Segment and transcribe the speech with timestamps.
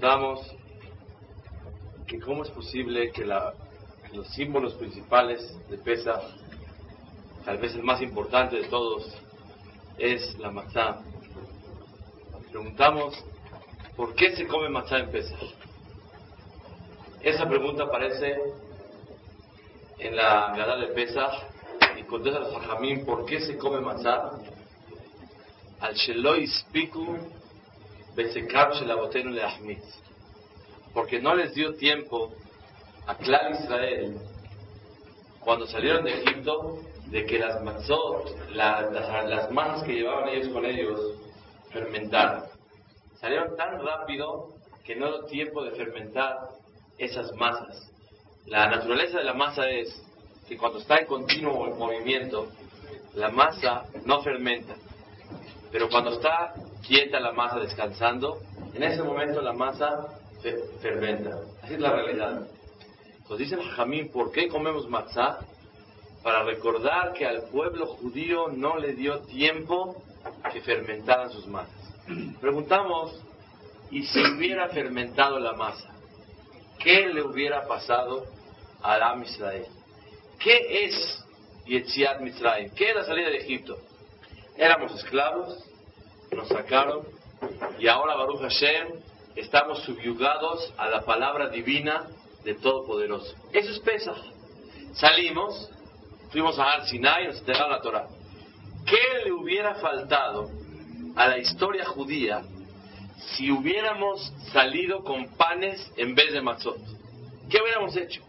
[0.00, 0.40] Preguntamos
[2.06, 3.52] que cómo es posible que, la,
[4.14, 6.22] los símbolos principales de Pesach,
[7.44, 9.14] tal vez el más importante de todos,
[9.98, 11.02] es la matzá.
[12.50, 13.14] Preguntamos
[13.94, 15.38] ¿por qué se come matzá en Pesach?
[17.20, 18.38] Esa pregunta aparece
[19.98, 21.42] en la Gada de Pesach
[21.98, 24.30] y contesta a Fajamín ¿por qué se come matzá?
[25.78, 27.39] Al Sheloi Spiku.
[30.92, 32.32] Porque no les dio tiempo
[33.06, 34.16] a Clar Israel
[35.40, 40.48] cuando salieron de Egipto de que las matzot, la- las, las masas que llevaban ellos
[40.48, 41.00] con ellos,
[41.70, 42.44] fermentaran.
[43.20, 44.48] Salieron tan rápido
[44.84, 46.36] que no dio tiempo de fermentar
[46.98, 47.90] esas masas.
[48.46, 50.02] La naturaleza de la masa es
[50.48, 52.48] que cuando está en continuo movimiento,
[53.14, 54.74] la masa no fermenta.
[55.70, 56.54] Pero cuando está
[56.86, 58.40] quieta la masa descansando,
[58.74, 60.08] en ese momento la masa
[60.42, 61.38] fe- fermenta.
[61.62, 62.46] Así es la realidad.
[63.18, 65.38] Entonces dice el Jamín, ¿por qué comemos matzá?
[66.22, 70.02] Para recordar que al pueblo judío no le dio tiempo
[70.52, 71.74] que fermentaran sus masas.
[72.40, 73.18] Preguntamos,
[73.90, 75.88] ¿y si hubiera fermentado la masa?
[76.78, 78.26] ¿Qué le hubiera pasado
[78.82, 79.66] a Am Israel?
[80.38, 81.24] ¿Qué es
[81.66, 82.70] Yetziat Mitzrayim?
[82.74, 83.78] ¿Qué es la salida de Egipto?
[84.56, 85.64] Éramos esclavos,
[86.36, 87.06] nos sacaron
[87.78, 88.88] y ahora Baruch Hashem
[89.36, 92.06] estamos subyugados a la palabra divina
[92.44, 93.34] de Todopoderoso.
[93.52, 94.16] Eso es Pesach.
[94.94, 95.70] Salimos,
[96.30, 98.08] fuimos a Har Sinai nos entregaron la Torah.
[98.86, 100.50] ¿Qué le hubiera faltado
[101.16, 102.42] a la historia judía
[103.36, 106.78] si hubiéramos salido con panes en vez de matzot?
[107.48, 108.22] ¿Qué hubiéramos hecho?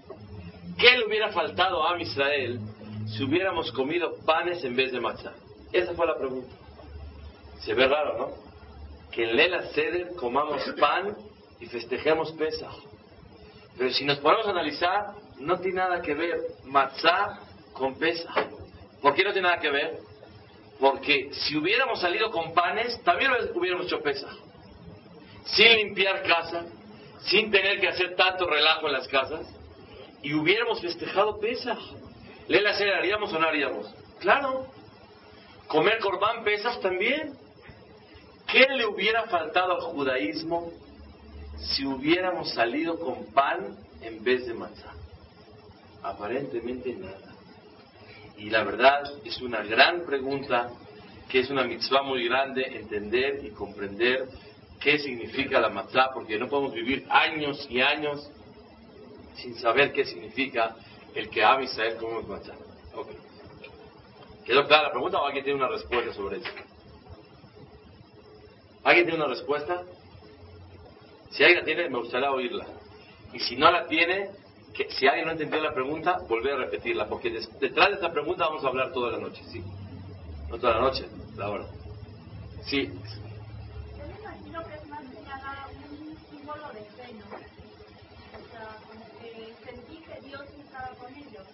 [0.77, 2.59] ¿Qué le hubiera faltado a Israel
[3.07, 5.33] si hubiéramos comido panes en vez de matzah?
[5.71, 6.60] Esa fue la pregunta.
[7.63, 9.09] Se ve raro, ¿no?
[9.11, 11.15] Que en Lela Seder comamos pan
[11.59, 12.73] y festejemos Pesach.
[13.77, 17.39] Pero si nos ponemos a analizar, no tiene nada que ver matzah
[17.73, 18.49] con Pesach.
[19.01, 19.97] ¿Por qué no tiene nada que ver?
[20.79, 24.31] Porque si hubiéramos salido con panes, también hubiéramos hecho Pesach.
[25.45, 26.65] Sin limpiar casa,
[27.21, 29.47] sin tener que hacer tanto relajo en las casas,
[30.23, 31.79] y hubiéramos festejado Pesach.
[32.47, 33.93] ¿Lela Seder haríamos o no haríamos?
[34.19, 34.65] Claro.
[35.67, 37.33] Comer corbán Pesach también.
[38.51, 40.73] ¿Qué le hubiera faltado al judaísmo
[41.57, 44.91] si hubiéramos salido con pan en vez de matzá?
[46.03, 47.33] Aparentemente nada.
[48.35, 50.69] Y la verdad es una gran pregunta,
[51.29, 54.27] que es una mitzvah muy grande entender y comprender
[54.81, 58.29] qué significa la matzá, porque no podemos vivir años y años
[59.35, 60.75] sin saber qué significa
[61.15, 62.55] el que ama Israel como matzá.
[62.95, 63.11] Ok.
[64.45, 66.49] ¿Quedó clara la pregunta o alguien tiene una respuesta sobre eso?
[68.83, 69.83] ¿Alguien tiene una respuesta?
[71.31, 72.65] Si alguien la tiene, me gustaría oírla.
[73.33, 74.31] Y si no la tiene,
[74.73, 78.47] que si alguien no entendió la pregunta, volver a repetirla, porque detrás de esta pregunta
[78.47, 79.63] vamos a hablar toda la noche, ¿sí?
[80.49, 81.05] No toda la noche,
[81.37, 81.65] la hora.
[82.63, 87.25] Sí, Yo me imagino que es más que nada un símbolo de fe, ¿no?
[88.37, 91.47] O sea, como que sentí que Dios estaba con ellos.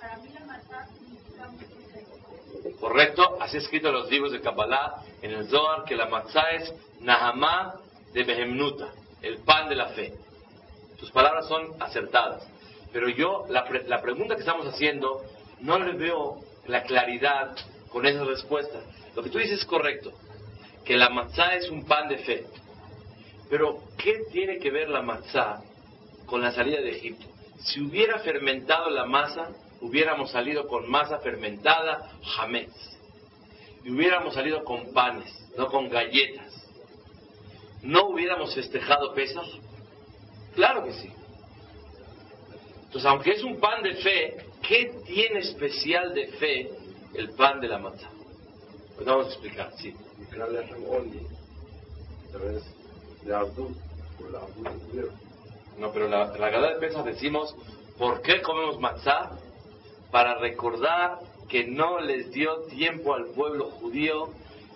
[0.00, 2.17] Para mí la matzá significa mucho fe.
[2.80, 3.36] Correcto.
[3.40, 7.74] Así escrito en los libros de Kabbalah, en el Zohar, que la matzá es Nahamá
[8.12, 8.92] de Behemnuta,
[9.22, 10.12] el pan de la fe.
[10.98, 12.46] Tus palabras son acertadas.
[12.92, 15.22] Pero yo, la, la pregunta que estamos haciendo,
[15.60, 17.54] no le veo la claridad
[17.90, 18.80] con esa respuesta.
[19.14, 20.12] Lo que tú dices es correcto,
[20.84, 22.46] que la matzá es un pan de fe.
[23.50, 25.62] Pero, ¿qué tiene que ver la matzá
[26.26, 27.26] con la salida de Egipto?
[27.60, 29.50] Si hubiera fermentado la masa,
[29.80, 32.70] hubiéramos salido con masa fermentada, jamés.
[33.84, 36.52] Y hubiéramos salido con panes, no con galletas.
[37.82, 39.46] ¿No hubiéramos festejado pesas?
[40.54, 41.12] Claro que sí.
[42.86, 44.36] Entonces, aunque es un pan de fe,
[44.66, 46.70] ¿qué tiene especial de fe
[47.14, 48.10] el pan de la mata?
[48.96, 49.94] Pues vamos a explicar, sí.
[55.78, 57.54] No, pero la, la gala de pesas decimos,
[57.96, 59.38] ¿por qué comemos matzá?
[60.10, 61.18] Para recordar
[61.48, 64.30] que no les dio tiempo al pueblo judío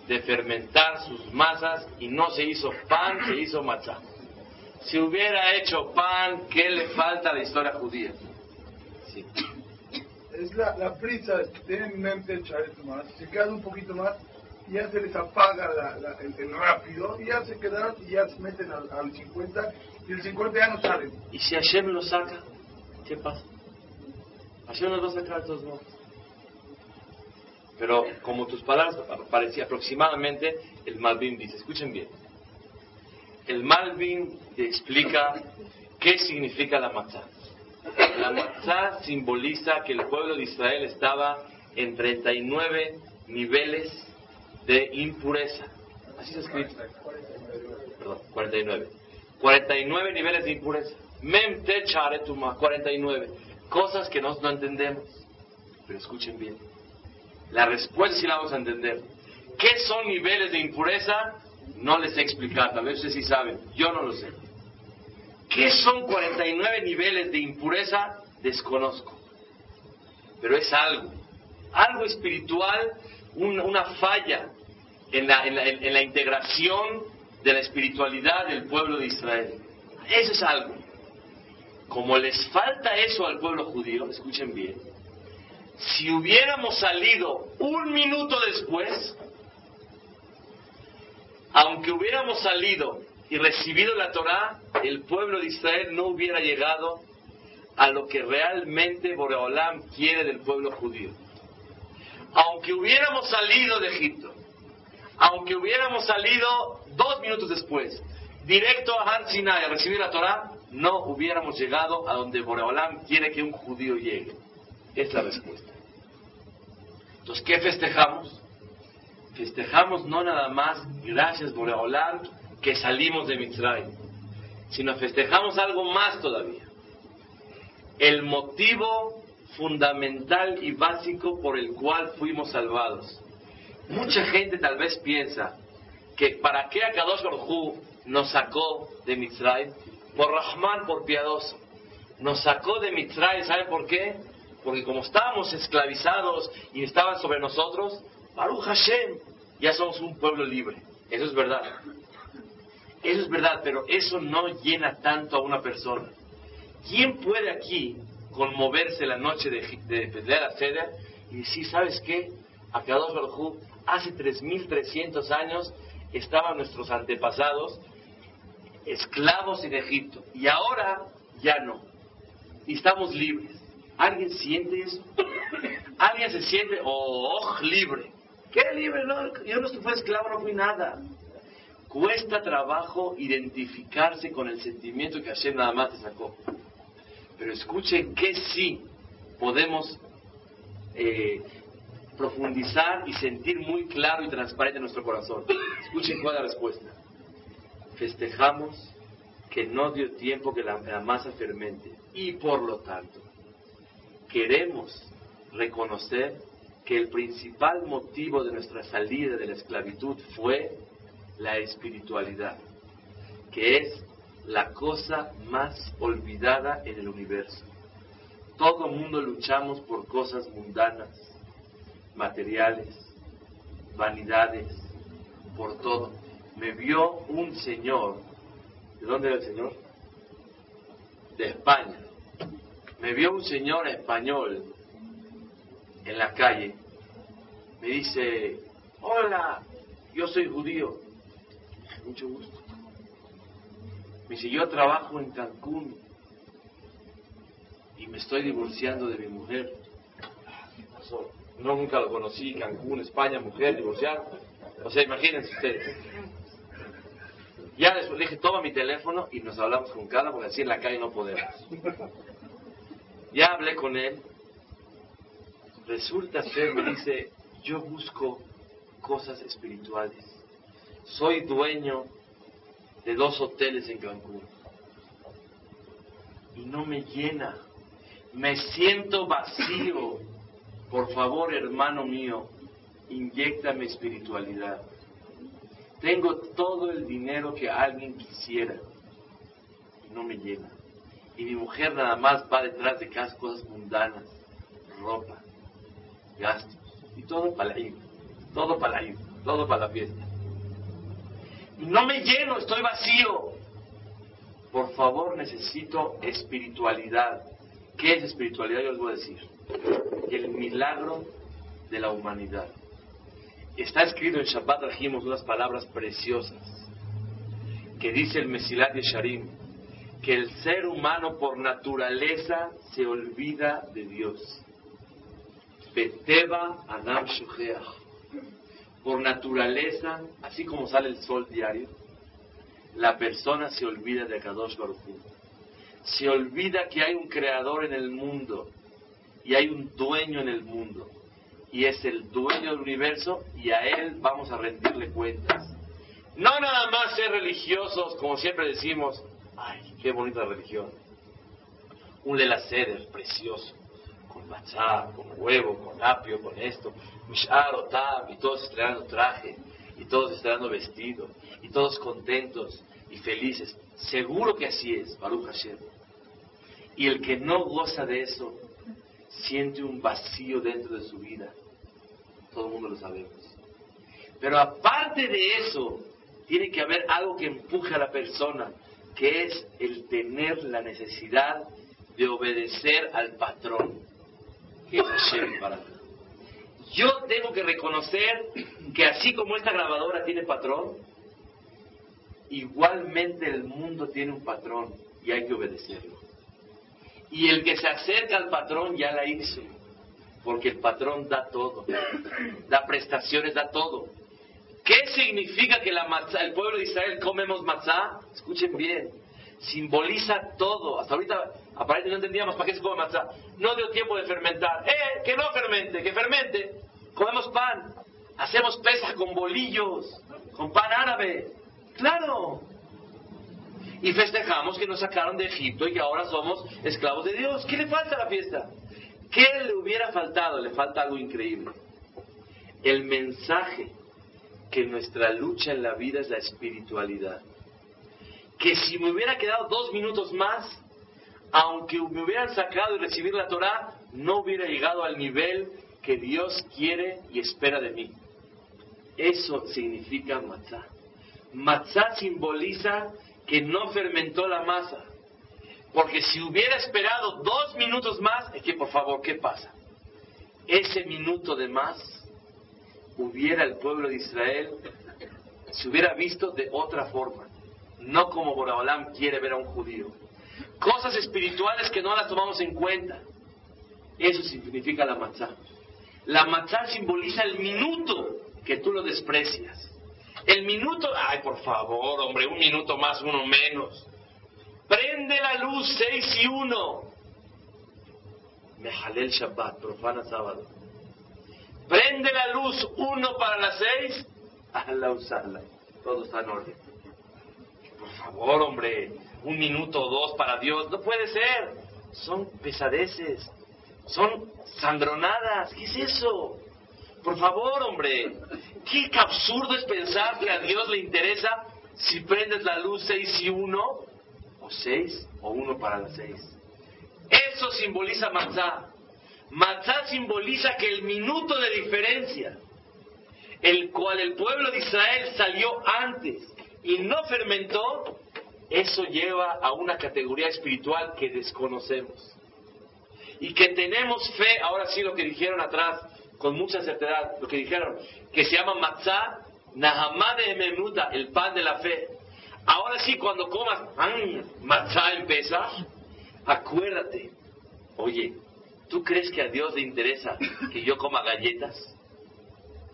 [0.07, 3.99] de fermentar sus masas y no se hizo pan, se hizo matzá.
[4.81, 8.11] Si hubiera hecho pan, ¿qué le falta a la historia judía?
[9.13, 9.25] Sí.
[10.33, 13.05] Es la, la prisa tienen en mente echar esto más.
[13.17, 14.15] Si quedan un poquito más,
[14.69, 18.27] ya se les apaga la, la- el, el rápido y ya se quedaron y ya
[18.27, 19.73] se meten al, al 50
[20.07, 21.11] y el 50 ya no salen.
[21.31, 22.41] Y si Hashem lo saca,
[23.07, 23.43] ¿qué pasa?
[24.73, 25.79] Hashem nos va a.
[27.77, 28.97] Pero como tus palabras
[29.29, 30.55] parecía aproximadamente,
[30.85, 32.07] el Malvin dice, escuchen bien,
[33.47, 35.41] el Malvin te explica
[35.99, 37.23] qué significa la matzá.
[38.17, 43.91] La matzá simboliza que el pueblo de Israel estaba en 39 niveles
[44.65, 45.65] de impureza.
[46.17, 46.75] Así se escrito.
[47.99, 48.87] Perdón, 49.
[49.39, 50.95] 49 niveles de impureza.
[51.21, 53.52] Mem te charetuma, 49.
[53.73, 55.03] Cosas que nosotros no entendemos.
[55.87, 56.55] Pero escuchen bien.
[57.51, 59.01] La respuesta sí la vamos a entender.
[59.57, 61.15] ¿Qué son niveles de impureza?
[61.77, 63.59] No les sé explicar, tal vez ustedes sí saben.
[63.75, 64.29] Yo no lo sé.
[65.49, 68.19] ¿Qué son 49 niveles de impureza?
[68.43, 69.19] Desconozco.
[70.39, 71.11] Pero es algo.
[71.73, 72.91] Algo espiritual,
[73.35, 74.49] un- una falla
[75.11, 77.03] en la, en la- en la integración
[77.43, 79.53] de la espiritualidad del pueblo de Israel.
[80.09, 80.75] Eso es algo.
[81.93, 84.75] Como les falta eso al pueblo judío, escuchen bien,
[85.77, 89.15] si hubiéramos salido un minuto después,
[91.53, 97.01] aunque hubiéramos salido y recibido la Torá, el pueblo de Israel no hubiera llegado
[97.75, 101.11] a lo que realmente Boreolam quiere del pueblo judío.
[102.33, 104.33] Aunque hubiéramos salido de Egipto,
[105.17, 108.01] aunque hubiéramos salido dos minutos después,
[108.45, 113.31] directo a Har Sinai a recibir la Torá, no hubiéramos llegado a donde Boreolam quiere
[113.31, 114.33] que un judío llegue.
[114.95, 115.71] Es la respuesta.
[117.19, 118.41] Entonces, ¿qué festejamos?
[119.35, 122.21] Festejamos no nada más, gracias Boreolam,
[122.61, 123.91] que salimos de Mitzrayim,
[124.69, 126.63] sino festejamos algo más todavía.
[127.99, 129.23] El motivo
[129.55, 133.19] fundamental y básico por el cual fuimos salvados.
[133.89, 135.57] Mucha gente tal vez piensa
[136.17, 137.21] que para qué Akadosh
[138.05, 139.71] nos sacó de Mitzrayim,
[140.15, 141.57] por Rahman, por piadoso.
[142.19, 144.15] Nos sacó de Mitzrayim, ¿saben por qué?
[144.63, 148.01] Porque como estábamos esclavizados y estaban sobre nosotros,
[148.35, 149.19] Baruch Hashem,
[149.59, 150.77] ya somos un pueblo libre.
[151.09, 151.61] Eso es verdad.
[153.03, 156.09] Eso es verdad, pero eso no llena tanto a una persona.
[156.87, 157.97] ¿Quién puede aquí
[158.31, 160.89] conmoverse la noche de, de Pedler a Seder
[161.31, 162.29] y decir, ¿sabes qué?
[162.71, 165.73] Akadosh Baruj Hu, hace 3.300 años
[166.13, 167.79] estaban nuestros antepasados
[168.85, 171.01] esclavos en Egipto y ahora
[171.41, 171.81] ya no.
[172.65, 173.51] Y estamos libres.
[173.97, 175.03] ¿Alguien siente eso?
[175.97, 178.11] ¿Alguien se siente, oh, libre?
[178.51, 179.03] ¿Qué libre?
[179.05, 181.01] No, yo no fui esclavo, no fui nada.
[181.87, 186.35] Cuesta trabajo identificarse con el sentimiento que Hashem nada más te sacó.
[187.37, 188.81] Pero escuchen que sí
[189.39, 189.99] podemos
[190.95, 191.41] eh,
[192.17, 195.45] profundizar y sentir muy claro y transparente en nuestro corazón.
[195.83, 197.02] Escuchen cuál es la respuesta.
[198.03, 198.75] Festejamos
[199.49, 203.21] que no dio tiempo que la, masa fermente y por lo tanto
[204.29, 205.09] queremos
[205.53, 206.35] reconocer
[206.83, 210.77] que el principal motivo de nuestra salida de la esclavitud fue
[211.39, 212.57] la espiritualidad,
[213.53, 214.03] que es
[214.47, 217.63] la cosa más olvidada en el universo.
[218.57, 221.07] Todo mundo luchamos por cosas mundanas,
[222.17, 222.93] materiales,
[223.95, 224.67] vanidades,
[225.55, 226.11] por todo.
[226.55, 228.21] Me vio un señor,
[228.99, 229.73] ¿de dónde era el señor?
[231.37, 231.99] De España.
[232.99, 234.63] Me vio un señor español
[236.05, 236.75] en la calle.
[237.81, 238.59] Me dice,
[239.01, 239.61] hola,
[240.13, 240.95] yo soy judío.
[242.05, 242.61] Mucho gusto.
[244.29, 245.95] Me dice, yo trabajo en Cancún
[247.97, 249.73] y me estoy divorciando de mi mujer.
[250.77, 251.31] ¿Qué pasó?
[251.59, 254.23] No, nunca lo conocí, Cancún, España, mujer, divorciada.
[254.83, 255.95] O sea, imagínense ustedes.
[257.77, 260.69] Ya después le dije, toma mi teléfono y nos hablamos con calma porque así en
[260.69, 261.43] la calle no podemos.
[263.33, 264.21] Ya hablé con él.
[265.87, 267.31] Resulta ser, me dice,
[267.63, 268.39] yo busco
[269.01, 270.23] cosas espirituales.
[271.03, 272.05] Soy dueño
[273.05, 274.41] de dos hoteles en Cancún.
[276.55, 277.57] Y no me llena.
[278.33, 280.19] Me siento vacío.
[280.91, 282.47] Por favor, hermano mío,
[283.09, 284.79] inyectame espiritualidad.
[286.03, 288.75] Tengo todo el dinero que alguien quisiera.
[290.05, 290.67] Y no me llena.
[291.37, 294.25] Y mi mujer nada más va detrás de cada cosas mundanas.
[294.99, 295.41] Ropa,
[296.37, 296.75] gastos.
[297.15, 297.95] Y todo para ir.
[298.53, 299.15] Todo para ir.
[299.45, 300.25] todo para la fiesta.
[301.79, 303.53] Y no me lleno, estoy vacío.
[304.73, 307.43] Por favor, necesito espiritualidad.
[307.97, 308.81] ¿Qué es espiritualidad?
[308.81, 309.37] Yo les voy a decir.
[310.29, 311.23] El milagro
[311.89, 312.67] de la humanidad.
[313.75, 316.61] Está escrito en Shabbat Rajimos unas palabras preciosas
[317.99, 319.49] que dice el Mesilat Yesharim
[320.21, 324.63] que el ser humano por naturaleza se olvida de Dios.
[325.95, 327.25] Beteba Adam.
[329.03, 331.89] Por naturaleza, así como sale el sol diario,
[332.95, 334.97] la persona se olvida de Kadosh Baruch.
[336.03, 338.69] Se olvida que hay un creador en el mundo
[339.43, 341.09] y hay un dueño en el mundo.
[341.73, 345.67] Y es el dueño del universo y a él vamos a rendirle cuentas.
[346.35, 349.21] No nada más ser religiosos, como siempre decimos,
[349.57, 350.91] ay, qué bonita religión.
[352.25, 353.73] Un Lelaceder precioso,
[354.31, 356.93] con matzá, con huevo, con apio, con esto,
[357.27, 359.55] mishar, otam, y todos estrenando traje,
[359.97, 361.27] y todos estrenando vestido,
[361.63, 363.75] y todos contentos y felices.
[363.95, 365.77] Seguro que así es, Baruch Hashem.
[366.97, 368.53] Y el que no goza de eso,
[369.27, 371.51] siente un vacío dentro de su vida.
[372.53, 373.31] Todo el mundo lo sabemos.
[374.39, 375.99] Pero aparte de eso,
[376.47, 378.71] tiene que haber algo que empuje a la persona,
[379.15, 381.63] que es el tener la necesidad
[382.17, 383.99] de obedecer al patrón,
[384.89, 385.05] que es
[386.93, 388.49] Yo tengo que reconocer
[388.93, 390.97] que así como esta grabadora tiene patrón,
[392.49, 394.93] igualmente el mundo tiene un patrón
[395.23, 396.19] y hay que obedecerlo.
[397.31, 399.61] Y el que se acerca al patrón ya la hizo,
[400.43, 401.85] porque el patrón da todo,
[402.69, 404.07] da prestaciones, da todo.
[404.83, 408.19] ¿Qué significa que la matzá, el pueblo de Israel comemos matzá?
[408.33, 409.09] Escuchen bien,
[409.59, 410.99] simboliza todo.
[410.99, 411.35] Hasta ahorita
[411.75, 413.29] aparentemente no entendíamos para qué se come matzá.
[413.57, 414.83] No dio tiempo de fermentar.
[414.85, 415.21] ¡Eh!
[415.23, 416.81] Que no fermente, que fermente.
[417.13, 417.93] Comemos pan.
[418.37, 420.21] Hacemos pesas con bolillos,
[420.53, 421.47] con pan árabe.
[421.95, 422.61] Claro.
[424.01, 427.65] Y festejamos que nos sacaron de Egipto y que ahora somos esclavos de Dios.
[427.65, 428.69] ¿Qué le falta a la fiesta?
[429.33, 430.59] ¿Qué le hubiera faltado?
[430.59, 431.71] Le falta algo increíble.
[432.83, 433.91] El mensaje
[434.69, 437.41] que nuestra lucha en la vida es la espiritualidad.
[438.59, 440.69] Que si me hubiera quedado dos minutos más,
[441.51, 445.67] aunque me hubieran sacado y recibir la Torah, no hubiera llegado al nivel
[446.03, 448.11] que Dios quiere y espera de mí.
[449.17, 450.87] Eso significa matzah.
[451.53, 453.13] Matzah simboliza
[453.47, 455.05] que no fermentó la masa.
[455.93, 459.71] Porque si hubiera esperado dos minutos más, es que por favor, ¿qué pasa?
[460.67, 461.97] Ese minuto de más
[463.17, 464.71] hubiera el pueblo de Israel,
[465.71, 467.47] se hubiera visto de otra forma,
[467.99, 470.07] no como Boraholam quiere ver a un judío.
[470.79, 473.21] Cosas espirituales que no las tomamos en cuenta.
[474.17, 475.49] Eso significa la matzá.
[476.25, 479.89] La matzá simboliza el minuto que tú lo desprecias.
[480.45, 484.05] El minuto, ay, por favor, hombre, un minuto más, uno menos.
[484.87, 487.03] Prende la luz, seis y uno.
[488.79, 490.65] Mejalel Shabbat, profana sábado.
[491.87, 494.25] Prende la luz uno para las seis,
[494.73, 495.61] a la usarla.
[496.03, 496.75] Todo está en orden.
[497.97, 499.13] Por favor, hombre,
[499.43, 500.89] un minuto o dos para Dios.
[500.91, 501.75] No puede ser.
[502.11, 503.49] Son pesadeces.
[504.05, 505.73] Son sandronadas.
[505.73, 506.57] ¿Qué es eso?
[507.23, 508.35] Por favor, hombre.
[508.89, 513.49] Qué absurdo es pensar que a Dios le interesa si prendes la luz seis y
[513.49, 513.99] uno,
[514.63, 516.39] o seis, o uno para las seis.
[517.29, 518.89] Eso simboliza matzah.
[519.49, 522.57] Matzah simboliza que el minuto de diferencia,
[523.61, 526.41] el cual el pueblo de Israel salió antes
[526.83, 528.19] y no fermentó,
[528.69, 532.35] eso lleva a una categoría espiritual que desconocemos.
[533.39, 536.01] Y que tenemos fe, ahora sí lo que dijeron atrás,
[536.37, 537.97] con mucha certeza, lo que dijeron,
[538.31, 539.39] que se llama matzah,
[539.75, 540.51] nahamá de
[541.13, 542.07] el pan de la fe.
[542.65, 545.27] Ahora sí, cuando comas mm, matzah en
[546.45, 547.31] acuérdate,
[547.97, 548.33] oye,
[548.93, 550.37] ¿Tú crees que a Dios le interesa
[550.71, 551.95] que yo coma galletas?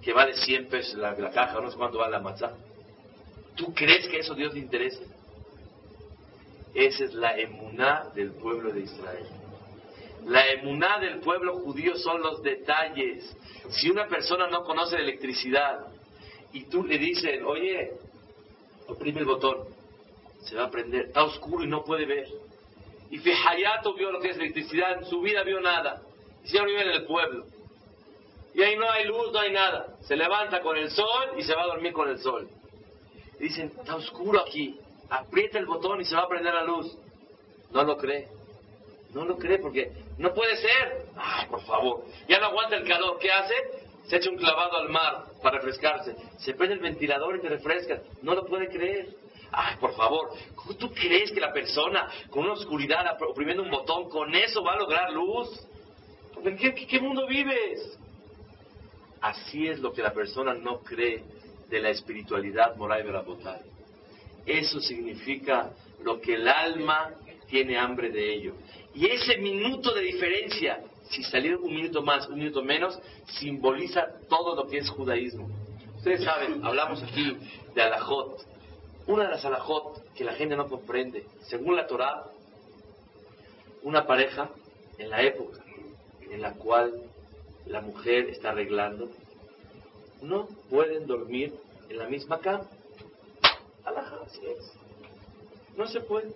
[0.02, 2.56] Que vale 100 pesos la, caja, no sé cuánto vale la matzá.
[3.56, 5.02] ¿Tú crees que eso a Dios le interesa?
[6.74, 9.28] Esa es la emuná del pueblo de Israel.
[10.26, 13.36] La emuná del pueblo judío son los detalles.
[13.72, 15.88] Si una persona no conoce de electricidad
[16.54, 17.92] y tú le dices, oye,
[18.92, 19.68] oprime el botón,
[20.44, 22.28] se va a prender, está oscuro y no puede ver.
[23.12, 26.02] Y Fihayato vio lo que es electricidad, en su vida vio nada.
[26.44, 27.46] Y siempre vive en el pueblo.
[28.54, 29.96] Y ahí no hay luz, no hay nada.
[30.02, 32.50] Se levanta con el sol y se va a dormir con el sol.
[33.40, 34.78] Dicen, está oscuro aquí.
[35.10, 36.98] Aprieta el botón y se va a prender la luz.
[37.72, 38.28] No lo cree.
[39.14, 41.06] No lo cree porque no puede ser.
[41.16, 42.06] Ay, por favor.
[42.28, 43.18] Ya no aguanta el calor.
[43.20, 43.56] ¿Qué hace?
[44.10, 48.02] Se echa un clavado al mar para refrescarse, se prende el ventilador y te refresca.
[48.24, 49.10] No lo puede creer.
[49.52, 54.10] Ay, por favor, ¿cómo tú crees que la persona con una oscuridad oprimiendo un botón,
[54.10, 55.48] con eso va a lograr luz?
[56.44, 57.98] ¿En qué, qué mundo vives?
[59.22, 61.24] Así es lo que la persona no cree
[61.70, 63.60] de la espiritualidad moral de la botán.
[64.44, 65.72] Eso significa
[66.04, 67.12] lo que el alma
[67.48, 68.54] tiene hambre de ello.
[68.96, 73.00] Y ese minuto de diferencia, si saliera un minuto más, un minuto menos,
[73.40, 75.50] simboliza todo lo que es judaísmo.
[75.98, 77.38] Ustedes saben, hablamos aquí
[77.74, 78.46] de alajot.
[79.08, 82.26] Una de las alajot que la gente no comprende, según la Torah,
[83.82, 84.50] una pareja
[84.98, 85.64] en la época
[86.30, 87.10] en la cual
[87.66, 89.10] la mujer está arreglando,
[90.22, 91.54] no pueden dormir
[91.90, 92.66] en la misma cama.
[93.84, 94.74] Alajá, así es.
[95.76, 96.32] No se puede.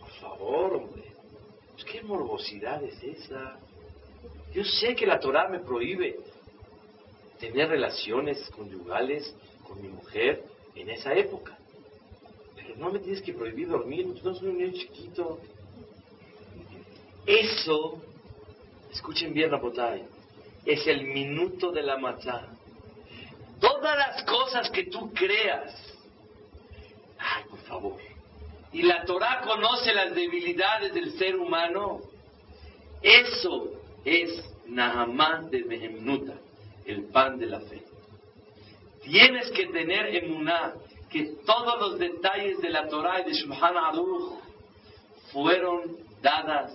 [0.00, 1.12] Por favor, hombre.
[1.72, 3.58] Pues, ¿Qué morbosidad es esa?
[4.56, 6.16] Yo sé que la Torah me prohíbe
[7.38, 10.44] tener relaciones conyugales con mi mujer
[10.74, 11.58] en esa época.
[12.54, 15.40] Pero no me tienes que prohibir dormir, no soy un niño chiquito.
[17.26, 18.00] Eso,
[18.90, 20.04] escuchen bien, Rapotay,
[20.64, 22.48] es el minuto de la matzah.
[23.60, 25.74] Todas las cosas que tú creas,
[27.18, 27.98] ay, por favor,
[28.72, 32.00] y la Torah conoce las debilidades del ser humano,
[33.02, 33.75] eso
[34.06, 34.30] es
[34.68, 36.34] Nahamán de Mehemnuta,
[36.86, 37.82] el pan de la fe.
[39.02, 40.74] Tienes que tener emuná
[41.10, 44.40] que todos los detalles de la Torah y de Shulchan Aruch
[45.32, 46.72] fueron dadas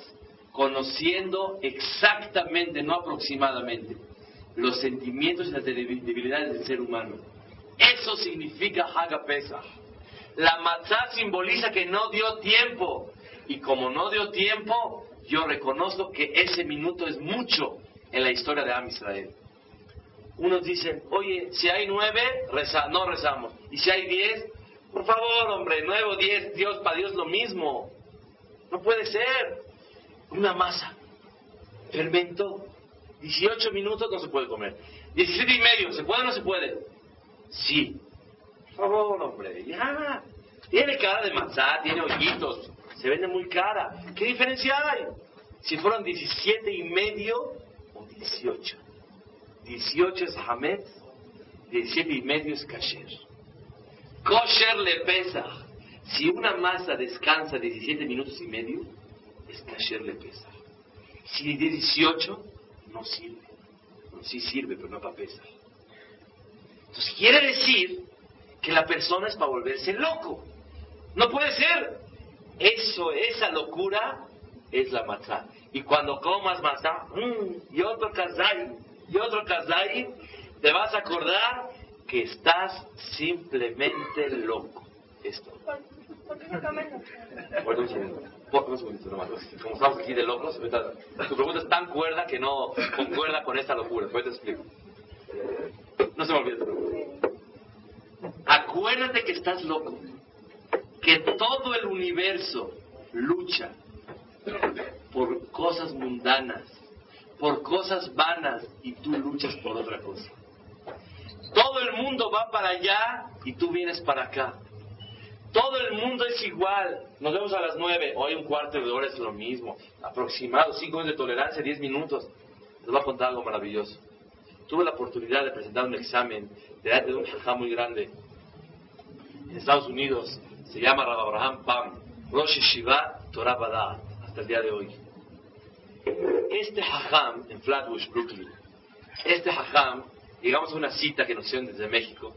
[0.51, 3.95] conociendo exactamente, no aproximadamente,
[4.57, 7.15] los sentimientos y las debilidades del ser humano.
[7.77, 9.65] Eso significa Haga Pesach.
[10.35, 13.11] La matzah simboliza que no dio tiempo.
[13.47, 17.77] Y como no dio tiempo, yo reconozco que ese minuto es mucho
[18.11, 19.29] en la historia de Am Israel.
[20.37, 23.53] Unos dicen, oye, si hay nueve, reza, no rezamos.
[23.69, 24.45] Y si hay diez,
[24.91, 27.89] por favor, hombre, nueve o diez, Dios, para Dios lo mismo.
[28.71, 29.61] No puede ser.
[30.31, 30.95] Una masa.
[31.91, 32.65] Fermento.
[33.21, 34.75] 18 minutos no se puede comer.
[35.13, 36.79] 17 y medio, ¿se puede o no se puede?
[37.49, 37.99] Sí.
[38.75, 40.23] Por favor, hombre, ya.
[40.69, 42.70] Tiene cara de matzá, tiene hoyitos,
[43.01, 44.13] se vende muy cara.
[44.15, 45.05] ¿Qué diferencia hay?
[45.61, 47.53] Si fueron 17 y medio
[47.93, 48.77] o 18.
[49.65, 50.81] 18 es Hamed,
[51.71, 53.09] 17 y medio es Kasher.
[54.23, 55.45] Kosher le pesa.
[56.03, 58.81] Si una masa descansa 17 minutos y medio,
[59.47, 60.47] es Kasher le pesa.
[61.25, 62.45] Si 18,
[62.91, 63.51] no sirve.
[64.23, 65.45] Sí sirve, pero no para pesar.
[66.87, 68.03] Entonces quiere decir
[68.61, 70.43] que la persona es para volverse loco.
[71.15, 72.00] No puede ser.
[72.59, 74.25] Eso, esa locura
[74.71, 75.45] es la matzá.
[75.73, 78.75] Y cuando comas matzá, mm, y otro kazai,
[79.07, 80.13] y otro kazai,
[80.61, 81.69] te vas a acordar
[82.07, 82.85] que estás
[83.17, 84.83] simplemente loco.
[85.23, 85.51] Esto.
[86.27, 87.03] ¿Por qué comen?
[87.63, 88.21] Bueno, un segundo.
[88.51, 89.29] Un segundito nomás.
[89.61, 93.75] Como estamos aquí de locos, tu pregunta es tan cuerda que no concuerda con esta
[93.75, 94.07] locura.
[94.07, 94.63] Después te explico.
[96.15, 97.27] No se me olvide tu pregunta.
[98.45, 99.97] Acuérdate que estás loco.
[101.01, 102.71] Que todo el universo
[103.13, 103.71] lucha
[105.11, 106.63] por cosas mundanas,
[107.39, 110.29] por cosas vanas, y tú luchas por otra cosa.
[111.53, 114.53] Todo el mundo va para allá y tú vienes para acá.
[115.51, 117.07] Todo el mundo es igual.
[117.19, 118.13] Nos vemos a las nueve.
[118.15, 119.75] Hoy un cuarto de hora es lo mismo.
[120.01, 122.25] Aproximado, cinco minutos de tolerancia, diez minutos.
[122.81, 123.99] Les voy a contar algo maravilloso.
[124.67, 126.49] Tuve la oportunidad de presentar un examen
[126.81, 128.09] delante de un jajá muy grande
[129.49, 130.39] en Estados Unidos.
[130.71, 131.99] Se llama Rabbi Abraham Pam.
[132.31, 133.99] Rosh Shiva Torah Badat.
[134.23, 134.89] Hasta el día de hoy.
[136.49, 138.47] Este jajam en Flatbush, Brooklyn.
[139.25, 140.05] Este jajam,
[140.41, 142.34] llegamos a una cita que nos hicieron desde México.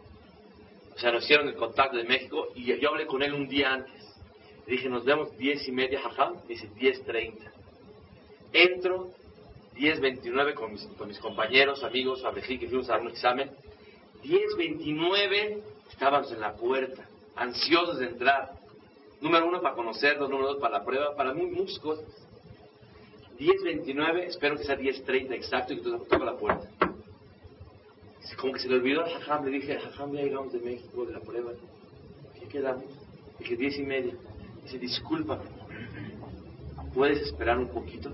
[0.97, 3.73] O sea, nos hicieron el contacto de México y yo hablé con él un día
[3.73, 4.03] antes.
[4.67, 6.35] Le dije, nos vemos diez y media, jajam.
[6.43, 7.53] Me dice, diez treinta.
[8.53, 9.11] Entro,
[9.75, 13.53] diez veintinueve con mis, con mis compañeros, amigos, abejí, que fuimos a dar un examen.
[14.23, 18.53] Diez veintinueve, estábamos en la puerta, ansiosos de entrar.
[19.21, 22.05] Número uno, para conocerlos, número dos, para la prueba, para mí, muchas cosas.
[23.39, 26.69] Diez veintinueve, espero que sea diez treinta exacto y que toca la puerta.
[28.39, 31.13] Como que se le olvidó al Jajam, le dije, Jajam, ya llegamos de México, de
[31.13, 31.53] la prueba.
[32.39, 32.85] ¿Qué quedamos?
[33.39, 34.15] Dije, diez y media.
[34.63, 35.41] Dice, disculpa,
[36.95, 38.11] ¿puedes esperar un poquito?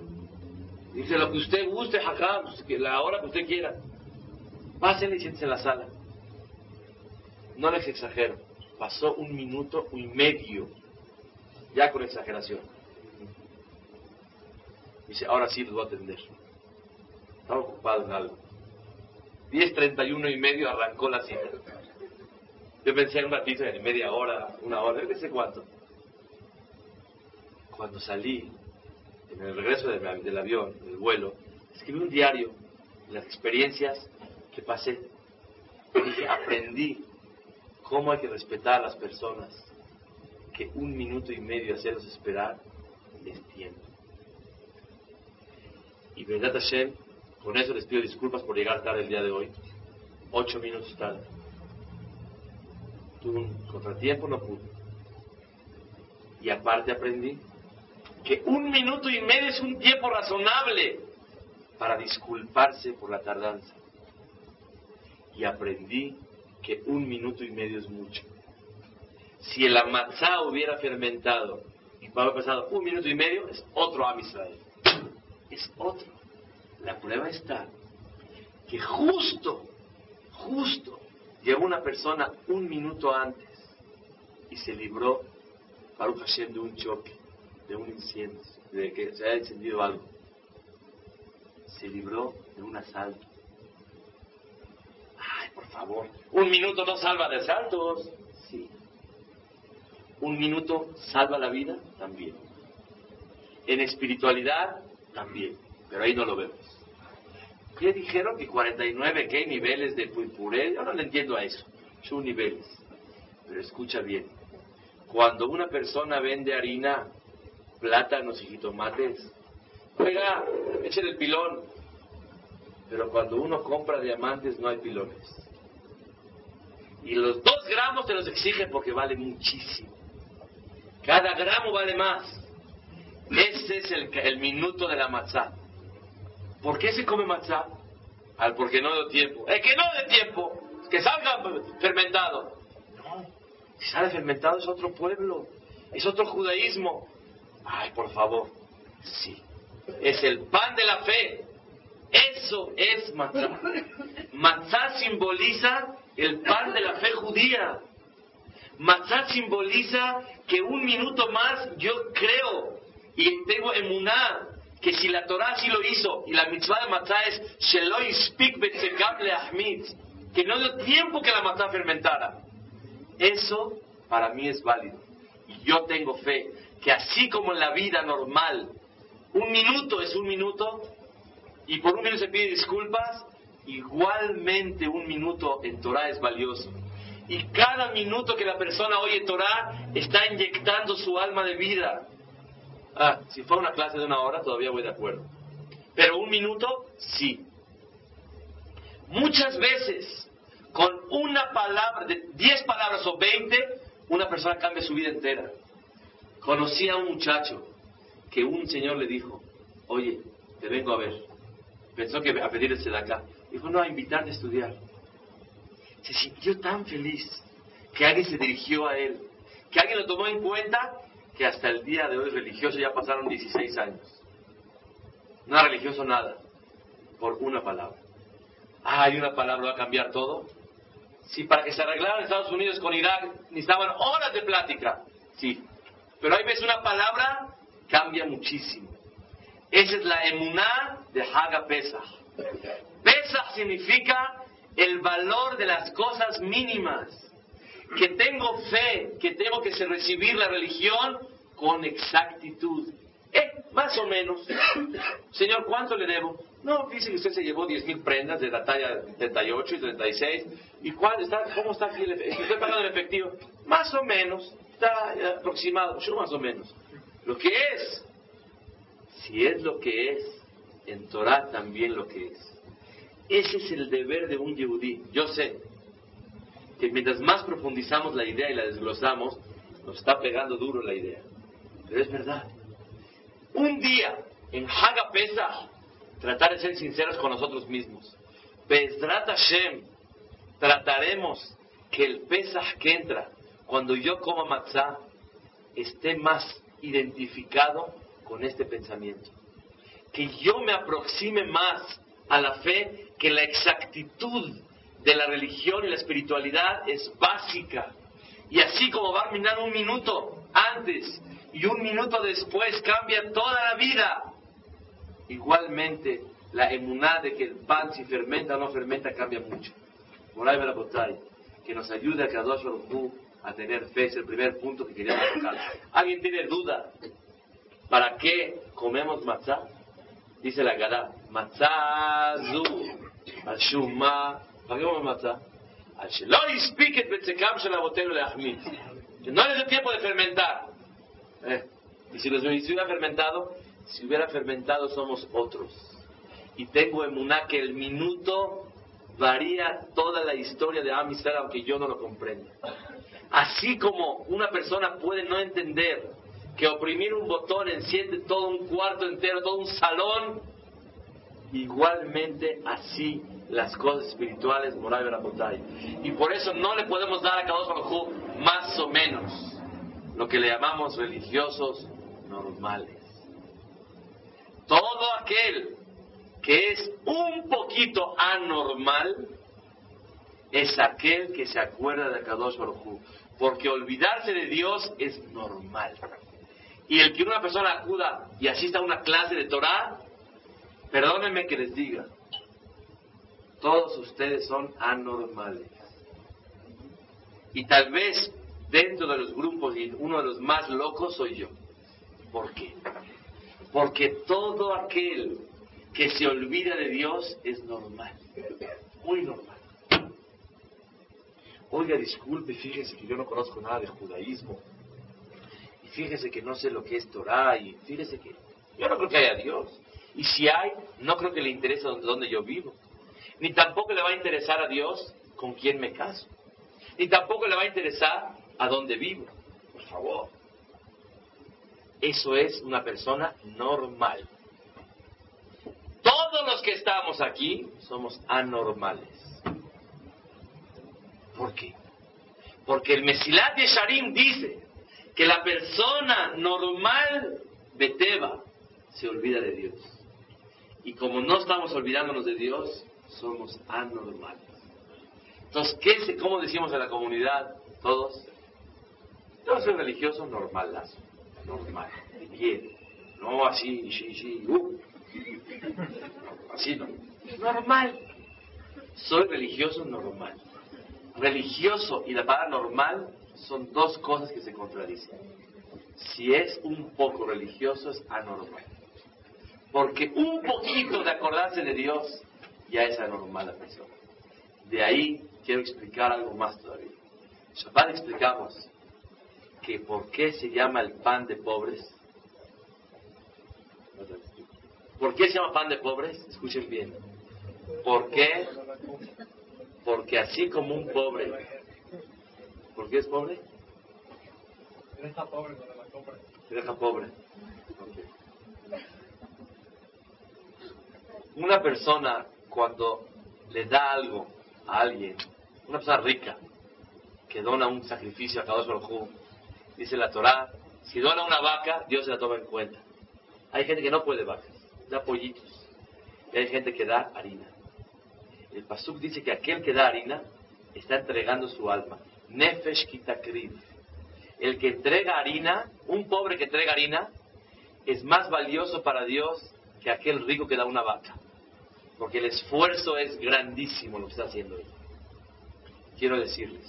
[0.95, 3.77] Dice, lo que usted guste, Jajam, que la hora que usted quiera.
[4.81, 5.89] Pásenle y siéntese en la sala.
[7.57, 8.37] No les exagero,
[8.81, 10.67] pasó un minuto y medio,
[11.75, 12.61] ya con exageración.
[15.07, 16.19] Dice, ahora sí los voy a atender.
[17.43, 18.39] Estaba ocupado en algo.
[19.53, 21.43] 10.31 y medio arrancó la cita.
[22.87, 25.63] Yo pensé en un ratito, en media hora, una hora, no sé cuánto.
[27.77, 28.51] Cuando salí,
[29.31, 31.35] en el regreso del avión, del vuelo,
[31.75, 32.53] escribí un diario
[33.09, 34.09] de las experiencias
[34.55, 34.99] que pasé.
[35.93, 37.05] Dije, aprendí
[37.91, 39.53] cómo hay que respetar a las personas,
[40.57, 42.57] que un minuto y medio hacerlos esperar
[43.27, 43.81] es tiempo.
[46.15, 46.93] Y verdad Hashem,
[47.43, 49.51] con eso les pido disculpas por llegar tarde el día de hoy,
[50.31, 51.21] ocho minutos tarde.
[53.21, 54.63] Tuve un contratiempo, no pude.
[56.41, 57.39] Y aparte aprendí
[58.23, 61.01] que un minuto y medio es un tiempo razonable
[61.77, 63.75] para disculparse por la tardanza.
[65.35, 66.17] Y aprendí
[66.63, 68.23] que un minuto y medio es mucho.
[69.41, 71.63] Si el amatzá hubiera fermentado
[72.01, 74.59] y hubiera pasado un minuto y medio, es otro Am Israel.
[75.51, 76.07] Es otro.
[76.85, 77.67] La prueba está
[78.71, 79.65] que justo,
[80.33, 81.01] justo,
[81.43, 83.49] llegó una persona un minuto antes
[84.49, 85.23] y se libró,
[85.99, 87.13] Baruch Hashem, de un choque,
[87.69, 90.03] de un incendio, de que se haya encendido algo.
[91.67, 93.27] Se libró de un asalto.
[95.73, 98.09] Favor, un minuto no salva de asaltos.
[98.49, 98.69] Sí.
[100.21, 102.35] Un minuto salva la vida también.
[103.67, 104.81] En espiritualidad
[105.15, 105.57] también,
[105.89, 106.57] pero ahí no lo vemos.
[107.79, 108.37] ¿Qué dijeron?
[108.37, 110.75] Que 49, ¿qué niveles de purpuré?
[110.75, 111.65] Yo no le entiendo a eso.
[112.03, 112.67] Son niveles.
[113.49, 114.27] Pero escucha bien.
[115.07, 117.07] Cuando una persona vende harina,
[117.81, 119.33] plátanos y jitomates,
[119.99, 120.45] oiga,
[120.85, 121.61] echen el pilón.
[122.91, 125.50] Pero cuando uno compra diamantes no hay pilones.
[127.05, 129.91] Y los dos gramos te los exigen porque vale muchísimo.
[131.05, 132.41] Cada gramo vale más.
[133.31, 135.53] Ese es el, el minuto de la matzá.
[136.63, 137.67] ¿Por qué se come matzá?
[138.37, 139.47] Al porque no dio tiempo.
[139.47, 140.61] El que no dé tiempo,
[140.91, 141.43] que salga
[141.81, 142.55] fermentado.
[142.97, 143.27] No,
[143.79, 145.47] si sale fermentado es otro pueblo,
[145.93, 147.07] es otro judaísmo.
[147.65, 148.49] Ay, por favor,
[149.03, 149.41] sí.
[150.01, 151.45] Es el pan de la fe.
[152.11, 153.61] Eso es matzá.
[154.33, 157.79] Matzá simboliza el pan de la fe judía.
[158.79, 162.81] Matzá simboliza que un minuto más yo creo
[163.17, 164.49] y tengo emuná
[164.81, 168.57] que si la Torah sí lo hizo y la mitzvah de matzá es Sheloi speak
[169.21, 169.87] leahmit,
[170.35, 172.39] que no dio tiempo que la matzá fermentara.
[173.19, 173.75] Eso
[174.09, 174.99] para mí es válido.
[175.47, 176.51] Y yo tengo fe
[176.83, 178.71] que así como en la vida normal,
[179.35, 180.83] un minuto es un minuto
[181.67, 183.25] y por un minuto se pide disculpas,
[183.77, 186.71] igualmente un minuto en Torah es valioso.
[187.29, 192.09] Y cada minuto que la persona oye Torah está inyectando su alma de vida.
[192.97, 195.23] Ah, si fuera una clase de una hora todavía voy de acuerdo.
[195.95, 197.47] Pero un minuto, sí.
[199.09, 200.29] Muchas veces,
[200.73, 203.57] con una palabra, de 10 palabras o 20,
[204.09, 205.51] una persona cambia su vida entera.
[206.41, 207.67] Conocí a un muchacho
[208.31, 209.43] que un señor le dijo,
[209.89, 210.21] oye,
[210.61, 211.25] te vengo a ver.
[211.97, 213.23] Pensó que a pedirse de acá.
[213.51, 214.75] Dijo, no, a invitarte a estudiar.
[216.03, 217.29] Se sintió tan feliz
[217.95, 219.21] que alguien se dirigió a él,
[219.71, 220.93] que alguien lo tomó en cuenta
[221.37, 224.21] que hasta el día de hoy religioso ya pasaron 16 años.
[225.47, 226.37] No es religioso nada,
[227.19, 227.97] por una palabra.
[228.85, 230.47] Ah, ¿y una palabra va a cambiar todo?
[231.25, 235.03] Si para que se arreglaran Estados Unidos con Irak necesitaban horas de plática,
[235.37, 235.63] sí.
[236.21, 237.49] Pero hay veces una palabra
[237.89, 238.89] cambia muchísimo.
[239.71, 242.05] Esa es la emuná de Haga Pesach.
[243.03, 244.45] Pesach significa
[244.77, 247.09] el valor de las cosas mínimas
[247.97, 251.19] que tengo fe, que tengo que recibir la religión
[251.57, 252.89] con exactitud.
[253.33, 254.47] Eh, más o menos.
[255.33, 256.43] Señor, ¿cuánto le debo?
[256.63, 260.45] No, dice que usted se llevó 10 mil prendas de la talla 38 y 36.
[260.83, 262.03] ¿Y cuál está, cómo está aquí?
[262.03, 263.33] el efe- ¿Estoy pagando en efectivo?
[263.67, 264.53] Más o menos.
[264.75, 265.99] Está aproximado.
[266.01, 266.75] Yo más o menos.
[267.27, 268.05] Lo que es.
[269.23, 270.25] Si es lo que es,
[270.87, 272.60] en Torah también lo que es.
[273.31, 275.05] Ese es el deber de un yehudí.
[275.13, 275.61] Yo sé,
[276.81, 279.39] que mientras más profundizamos la idea y la desglosamos,
[279.87, 281.21] nos está pegando duro la idea.
[281.89, 282.45] Pero es verdad.
[283.55, 284.19] Un día,
[284.51, 285.69] en Haga Pesach,
[286.21, 288.17] tratar de ser sinceros con nosotros mismos.
[288.69, 289.83] Bezrat Hashem,
[290.59, 291.57] trataremos
[291.89, 293.31] que el Pesach que entra,
[293.65, 294.99] cuando yo coma matzah,
[295.77, 299.31] esté más identificado con este pensamiento.
[300.13, 304.57] Que yo me aproxime más a la fe, que la exactitud
[305.03, 307.93] de la religión y la espiritualidad es básica.
[308.51, 311.21] Y así como va a terminar un minuto antes
[311.53, 314.23] y un minuto después cambia toda la vida,
[315.29, 319.73] igualmente la emuná de que el pan si fermenta o no fermenta cambia mucho.
[320.35, 321.19] Moray Barabotay,
[321.65, 323.13] que nos ayude a Kadosh Baruj
[323.43, 325.57] a tener fe, es el primer punto que queríamos tocar.
[325.93, 326.93] ¿Alguien tiene duda?
[327.89, 329.63] ¿Para qué comemos matzah?
[330.43, 331.13] Dice la Gadá,
[332.51, 332.63] zu,
[333.47, 335.41] al shumma, ¿para qué comemos matzah?
[335.99, 338.59] Al shelo ispiket betzekam shel avotenu leachmit.
[339.23, 340.67] Que no les dio tiempo de fermentar.
[341.45, 341.65] Eh,
[342.13, 343.53] Y si los si hubiera fermentado,
[343.87, 345.73] si hubiera fermentado somos otros.
[346.57, 348.67] Y tengo emuná que el minuto
[349.19, 352.51] varía toda la historia de Am Israel, aunque yo no lo comprenda.
[353.31, 356.11] Así como una persona puede no entender
[356.57, 360.41] que oprimir un botón enciende todo un cuarto entero, todo un salón,
[361.53, 365.63] igualmente así las cosas espirituales, moral
[366.03, 368.09] y Y por eso no le podemos dar a Kadosh Baruj
[368.39, 369.57] más o menos
[370.17, 371.87] lo que le llamamos religiosos
[372.29, 372.97] normales.
[374.67, 375.77] Todo aquel
[376.43, 379.29] que es un poquito anormal
[380.53, 383.01] es aquel que se acuerda de Kadosh Baruj.
[383.39, 385.97] Porque olvidarse de Dios es normal.
[386.89, 389.99] Y el que una persona acuda y asista a una clase de Torah,
[390.91, 392.07] perdónenme que les diga,
[393.61, 395.69] todos ustedes son anormales.
[397.53, 398.33] Y tal vez
[398.71, 401.49] dentro de los grupos y uno de los más locos soy yo.
[402.33, 402.75] ¿Por qué?
[403.73, 405.39] Porque todo aquel
[405.93, 408.15] que se olvida de Dios es normal,
[409.05, 409.57] muy normal.
[411.73, 414.59] Oiga, disculpe, fíjese que yo no conozco nada de judaísmo.
[415.85, 417.57] Y fíjese que no sé lo que es Torah.
[417.59, 418.35] Y fíjese que
[418.77, 419.69] yo no creo que haya Dios.
[420.15, 422.75] Y si hay, no creo que le interese donde yo vivo.
[423.39, 426.27] Ni tampoco le va a interesar a Dios con quién me caso.
[426.99, 429.27] Ni tampoco le va a interesar a dónde vivo.
[429.73, 430.29] Por favor.
[432.01, 434.27] Eso es una persona normal.
[436.03, 439.09] Todos los que estamos aquí somos anormales.
[441.37, 441.75] ¿Por qué?
[442.67, 444.61] Porque el Mesilat de Sharim dice
[445.15, 447.41] que la persona normal,
[447.75, 448.43] Beteba,
[448.91, 450.00] se olvida de Dios.
[450.85, 454.41] Y como no estamos olvidándonos de Dios, somos anormales.
[455.47, 457.57] Entonces, ¿qué se, ¿cómo decimos en la comunidad?
[457.83, 458.25] Todos.
[459.47, 460.97] Yo soy religioso normalazo.
[461.47, 461.91] Normal.
[462.39, 462.71] Bien.
[463.21, 464.79] No así, sí, sí, uh.
[466.55, 466.89] Así no.
[467.39, 467.99] Normal.
[468.95, 470.35] Soy religioso normal.
[471.17, 475.19] Religioso y la palabra normal son dos cosas que se contradicen.
[475.97, 478.65] Si es un poco religioso es anormal.
[479.73, 482.23] Porque un poquito de acordarse de Dios
[482.71, 483.95] ya es anormal la persona.
[484.65, 486.91] De ahí quiero explicar algo más todavía.
[487.55, 488.55] Shabbat explicamos
[489.63, 491.81] que por qué se llama el pan de pobres.
[494.99, 496.19] ¿Por qué se llama pan de pobres?
[496.29, 496.95] Escuchen bien.
[497.85, 498.49] ¿Por qué?
[499.85, 501.33] Porque así como un pobre.
[502.75, 503.41] ¿Por qué es pobre?
[505.03, 506.15] Deja pobre cuando la compra.
[506.49, 507.09] Se deja pobre.
[511.37, 513.07] Una persona cuando
[513.51, 514.27] le da algo
[514.67, 515.17] a alguien,
[515.69, 516.37] una persona rica,
[517.29, 519.09] que dona un sacrificio a Baruj Hu,
[519.77, 520.51] dice la Torah,
[520.83, 522.79] si dona una vaca, Dios se la toma en cuenta.
[523.53, 524.51] Hay gente que no puede vacas,
[524.89, 525.67] da pollitos.
[526.33, 527.47] Y hay gente que da harina.
[528.53, 530.23] El Pasuk dice que aquel que da harina
[530.75, 531.99] está entregando su alma.
[532.29, 533.53] Nefesh kitakriv.
[534.39, 537.09] El que entrega harina, un pobre que entrega harina,
[537.87, 541.15] es más valioso para Dios que aquel rico que da una vaca.
[542.01, 544.65] Porque el esfuerzo es grandísimo lo que está haciendo él.
[545.99, 546.67] Quiero decirles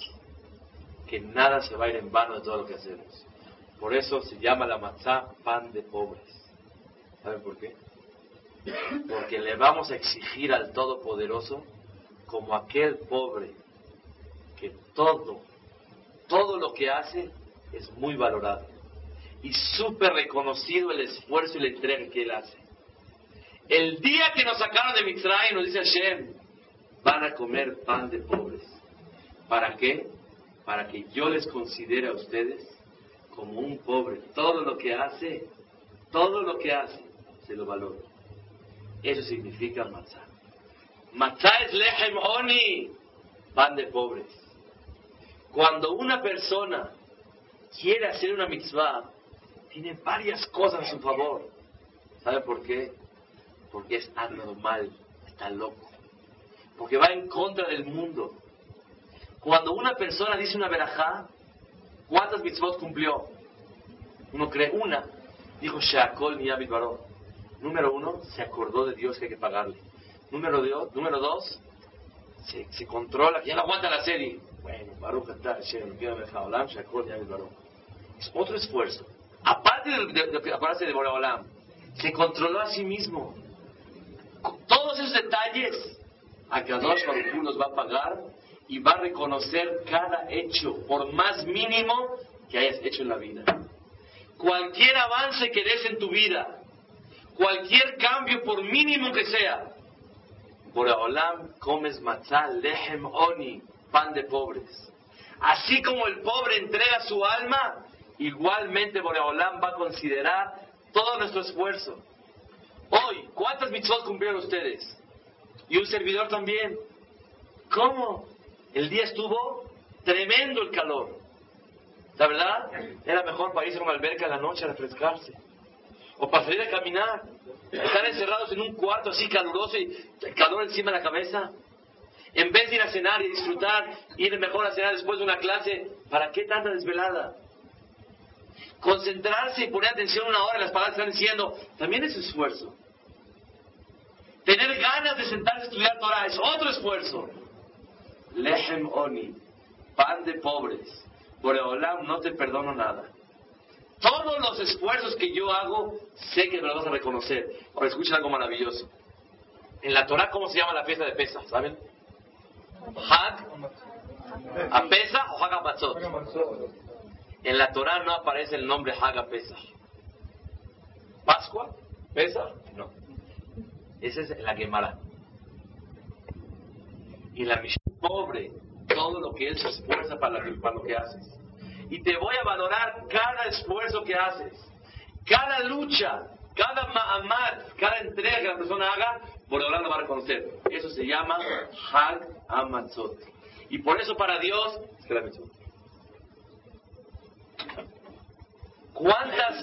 [1.08, 3.06] que nada se va a ir en vano de todo lo que hacemos.
[3.80, 6.22] Por eso se llama la matzá pan de pobres.
[7.22, 7.74] ¿Saben por qué?
[9.08, 11.64] Porque le vamos a exigir al Todopoderoso
[12.26, 13.52] como aquel pobre
[14.60, 15.40] que todo,
[16.28, 17.30] todo lo que hace
[17.72, 18.66] es muy valorado
[19.42, 22.61] y súper reconocido el esfuerzo y la entrega que él hace.
[23.72, 26.34] El día que nos sacaron de Mitzrayim, nos dice Hashem,
[27.02, 28.62] van a comer pan de pobres.
[29.48, 30.08] ¿Para qué?
[30.66, 32.68] Para que yo les considere a ustedes
[33.34, 34.20] como un pobre.
[34.34, 35.46] Todo lo que hace,
[36.10, 37.02] todo lo que hace,
[37.46, 37.98] se lo valora.
[39.02, 40.26] Eso significa matzah.
[41.14, 42.90] Matzah es lehem oni,
[43.54, 44.28] pan de pobres.
[45.50, 46.90] Cuando una persona
[47.80, 49.10] quiere hacer una mitzvah,
[49.70, 51.48] tiene varias cosas a su favor.
[52.22, 53.00] ¿Sabe por qué?
[53.72, 54.90] Porque es anormal,
[55.26, 55.88] está loco.
[56.78, 58.34] Porque va en contra del mundo.
[59.40, 61.26] Cuando una persona dice una verajá,
[62.08, 63.26] ¿cuántas mitzvot cumplió?
[64.32, 65.04] Uno cree una.
[65.60, 66.50] Dijo Sheakol mi
[67.60, 69.76] Número uno, se acordó de Dios que hay que pagarle.
[70.30, 71.60] Número, dos, número dos,
[72.46, 74.40] se, se controla, ya no aguanta la serie.
[74.62, 75.28] Bueno, Baruch
[76.34, 77.50] Olam, acuerda de Baruch.
[78.18, 79.06] Es otro esfuerzo.
[79.44, 80.92] Aparte de, de, de, acordarse de
[81.94, 83.34] se controló a sí mismo.
[84.66, 85.98] Todos esos detalles,
[86.50, 88.18] Akadosh Baruch Hu los va a pagar
[88.68, 92.16] y va a reconocer cada hecho, por más mínimo
[92.50, 93.44] que hayas hecho en la vida.
[94.36, 96.58] Cualquier avance que des en tu vida,
[97.36, 99.72] cualquier cambio, por mínimo que sea,
[100.74, 104.90] Boreolam comes matzah, lehem oni, pan de pobres.
[105.40, 107.84] Así como el pobre entrega su alma,
[108.18, 110.54] igualmente Boreolam va a considerar
[110.92, 111.98] todo nuestro esfuerzo.
[112.92, 114.98] Hoy, ¿cuántas mitzvot cumplieron ustedes?
[115.70, 116.76] Y un servidor también.
[117.70, 118.26] ¿Cómo?
[118.74, 119.64] El día estuvo
[120.04, 121.16] tremendo el calor.
[122.18, 122.70] La verdad,
[123.06, 125.32] era mejor para irse a una alberca en la noche a refrescarse.
[126.18, 127.22] O para salir a caminar.
[127.70, 129.88] Estar encerrados en un cuarto así caluroso y
[130.36, 131.50] calor encima de la cabeza.
[132.34, 135.38] En vez de ir a cenar y disfrutar, ir mejor a cenar después de una
[135.38, 137.36] clase, ¿para qué tanta desvelada?
[138.80, 142.74] Concentrarse y poner atención una hora en las palabras que están diciendo, también es esfuerzo.
[144.44, 147.30] Tener ganas de sentarse a estudiar Torah es otro esfuerzo.
[148.34, 149.34] Lehem Oni,
[149.94, 151.04] pan de pobres.
[151.40, 153.04] Boreolam, no te perdono nada.
[154.00, 155.94] Todos los esfuerzos que yo hago,
[156.34, 157.46] sé que me los vas a reconocer.
[157.74, 158.88] Ahora escuchen algo maravilloso.
[159.80, 161.40] En la Torah, ¿cómo se llama la fiesta de Pesa?
[161.48, 161.78] ¿Saben?
[162.96, 163.46] Hag,
[164.70, 165.98] a Pesa o Hag Matzot.
[167.44, 169.56] En la Torah no aparece el nombre Hag Pesa.
[171.24, 171.70] ¿Pascua?
[172.12, 172.50] ¿Pesa?
[172.74, 173.01] No.
[174.02, 174.98] Esa es la Gemara.
[177.34, 178.50] Y la Mishnah, pobre,
[178.88, 181.38] todo lo que él se esfuerza para, lo que haces.
[181.88, 184.52] Y te voy a valorar cada esfuerzo que haces,
[185.24, 190.00] cada lucha, cada ma'amar, cada entrega que la persona haga, por hablar lo va a
[190.00, 190.48] reconocer.
[190.70, 191.38] Eso se llama
[191.92, 193.18] Hag Amatzot.
[193.70, 194.80] Y por eso para Dios,
[198.92, 199.62] ¿cuántas,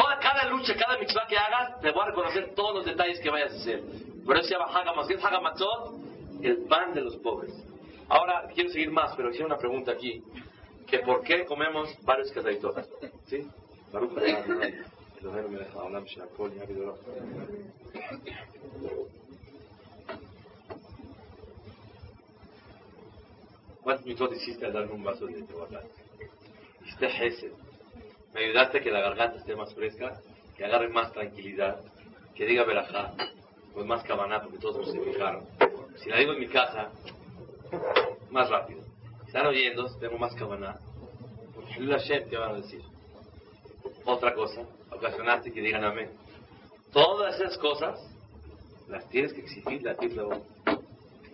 [0.00, 3.28] Toda, cada lucha, cada mitzvah que hagas, te voy a reconocer todos los detalles que
[3.28, 3.82] vayas a hacer.
[4.24, 5.94] Por eso se llama Hagamatzot, Hagamatzot,
[6.42, 7.52] el pan de los pobres.
[8.08, 10.22] Ahora, quiero seguir más, pero hice una pregunta aquí.
[10.86, 12.88] Que ¿Por qué comemos varios cazaitoras?
[13.26, 13.46] ¿Sí?
[23.82, 25.82] ¿Cuántos mitzvot hiciste al darme un vaso de tehuacán?
[26.86, 27.52] Hiciste Hesed.
[28.34, 30.20] Me ayudaste a que la garganta esté más fresca,
[30.56, 31.80] que agarre más tranquilidad,
[32.34, 33.12] que diga verajá,
[33.74, 35.44] con más cabaná, porque todos se fijaron.
[35.96, 36.90] Si la digo en mi casa,
[38.30, 38.80] más rápido.
[39.26, 40.78] Están oyendo, tengo más cabaná.
[41.54, 42.82] Porque la Shem te van a decir.
[44.04, 46.10] Otra cosa, ocasionaste que digan amén.
[46.92, 48.00] Todas esas cosas
[48.88, 50.40] las tienes que exigir la tifla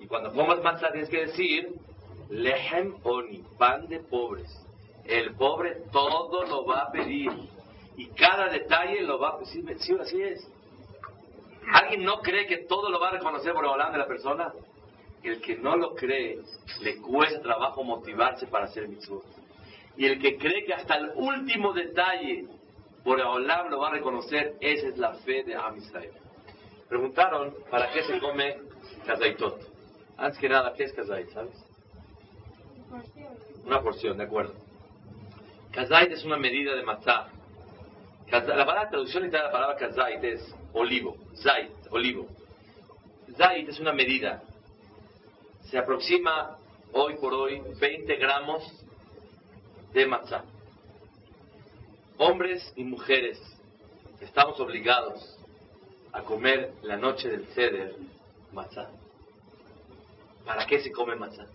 [0.00, 1.72] Y cuando comas matzah tienes que decir
[2.28, 4.65] lehem oni, pan de pobres.
[5.09, 7.31] El pobre todo lo va a pedir
[7.97, 9.79] y cada detalle lo va a pedir.
[9.79, 10.47] Sí, así es.
[11.73, 14.53] ¿Alguien no cree que todo lo va a reconocer por el de la persona?
[15.23, 16.38] El que no lo cree,
[16.81, 19.25] le cuesta trabajo motivarse para hacer mitzvot.
[19.97, 22.47] Y el que cree que hasta el último detalle
[23.03, 26.12] por Olam lo va a reconocer, esa es la fe de Am Israel.
[26.88, 28.57] Preguntaron, ¿para qué se come
[29.07, 29.61] kazaitot?
[30.16, 31.55] Antes que nada, ¿qué es kazait, sabes?
[33.64, 34.55] Una porción, de acuerdo.
[35.76, 37.28] Kazait es una medida de matzah.
[38.30, 42.26] La palabra traducción literal de la palabra kazait es olivo, zait, olivo.
[43.36, 44.42] Zait es una medida.
[45.70, 46.56] Se aproxima
[46.94, 48.62] hoy por hoy 20 gramos
[49.92, 50.44] de matzah.
[52.16, 53.38] Hombres y mujeres
[54.22, 55.38] estamos obligados
[56.10, 57.96] a comer la noche del ceder
[58.50, 58.88] matzah.
[60.46, 61.46] ¿Para qué se come matzah?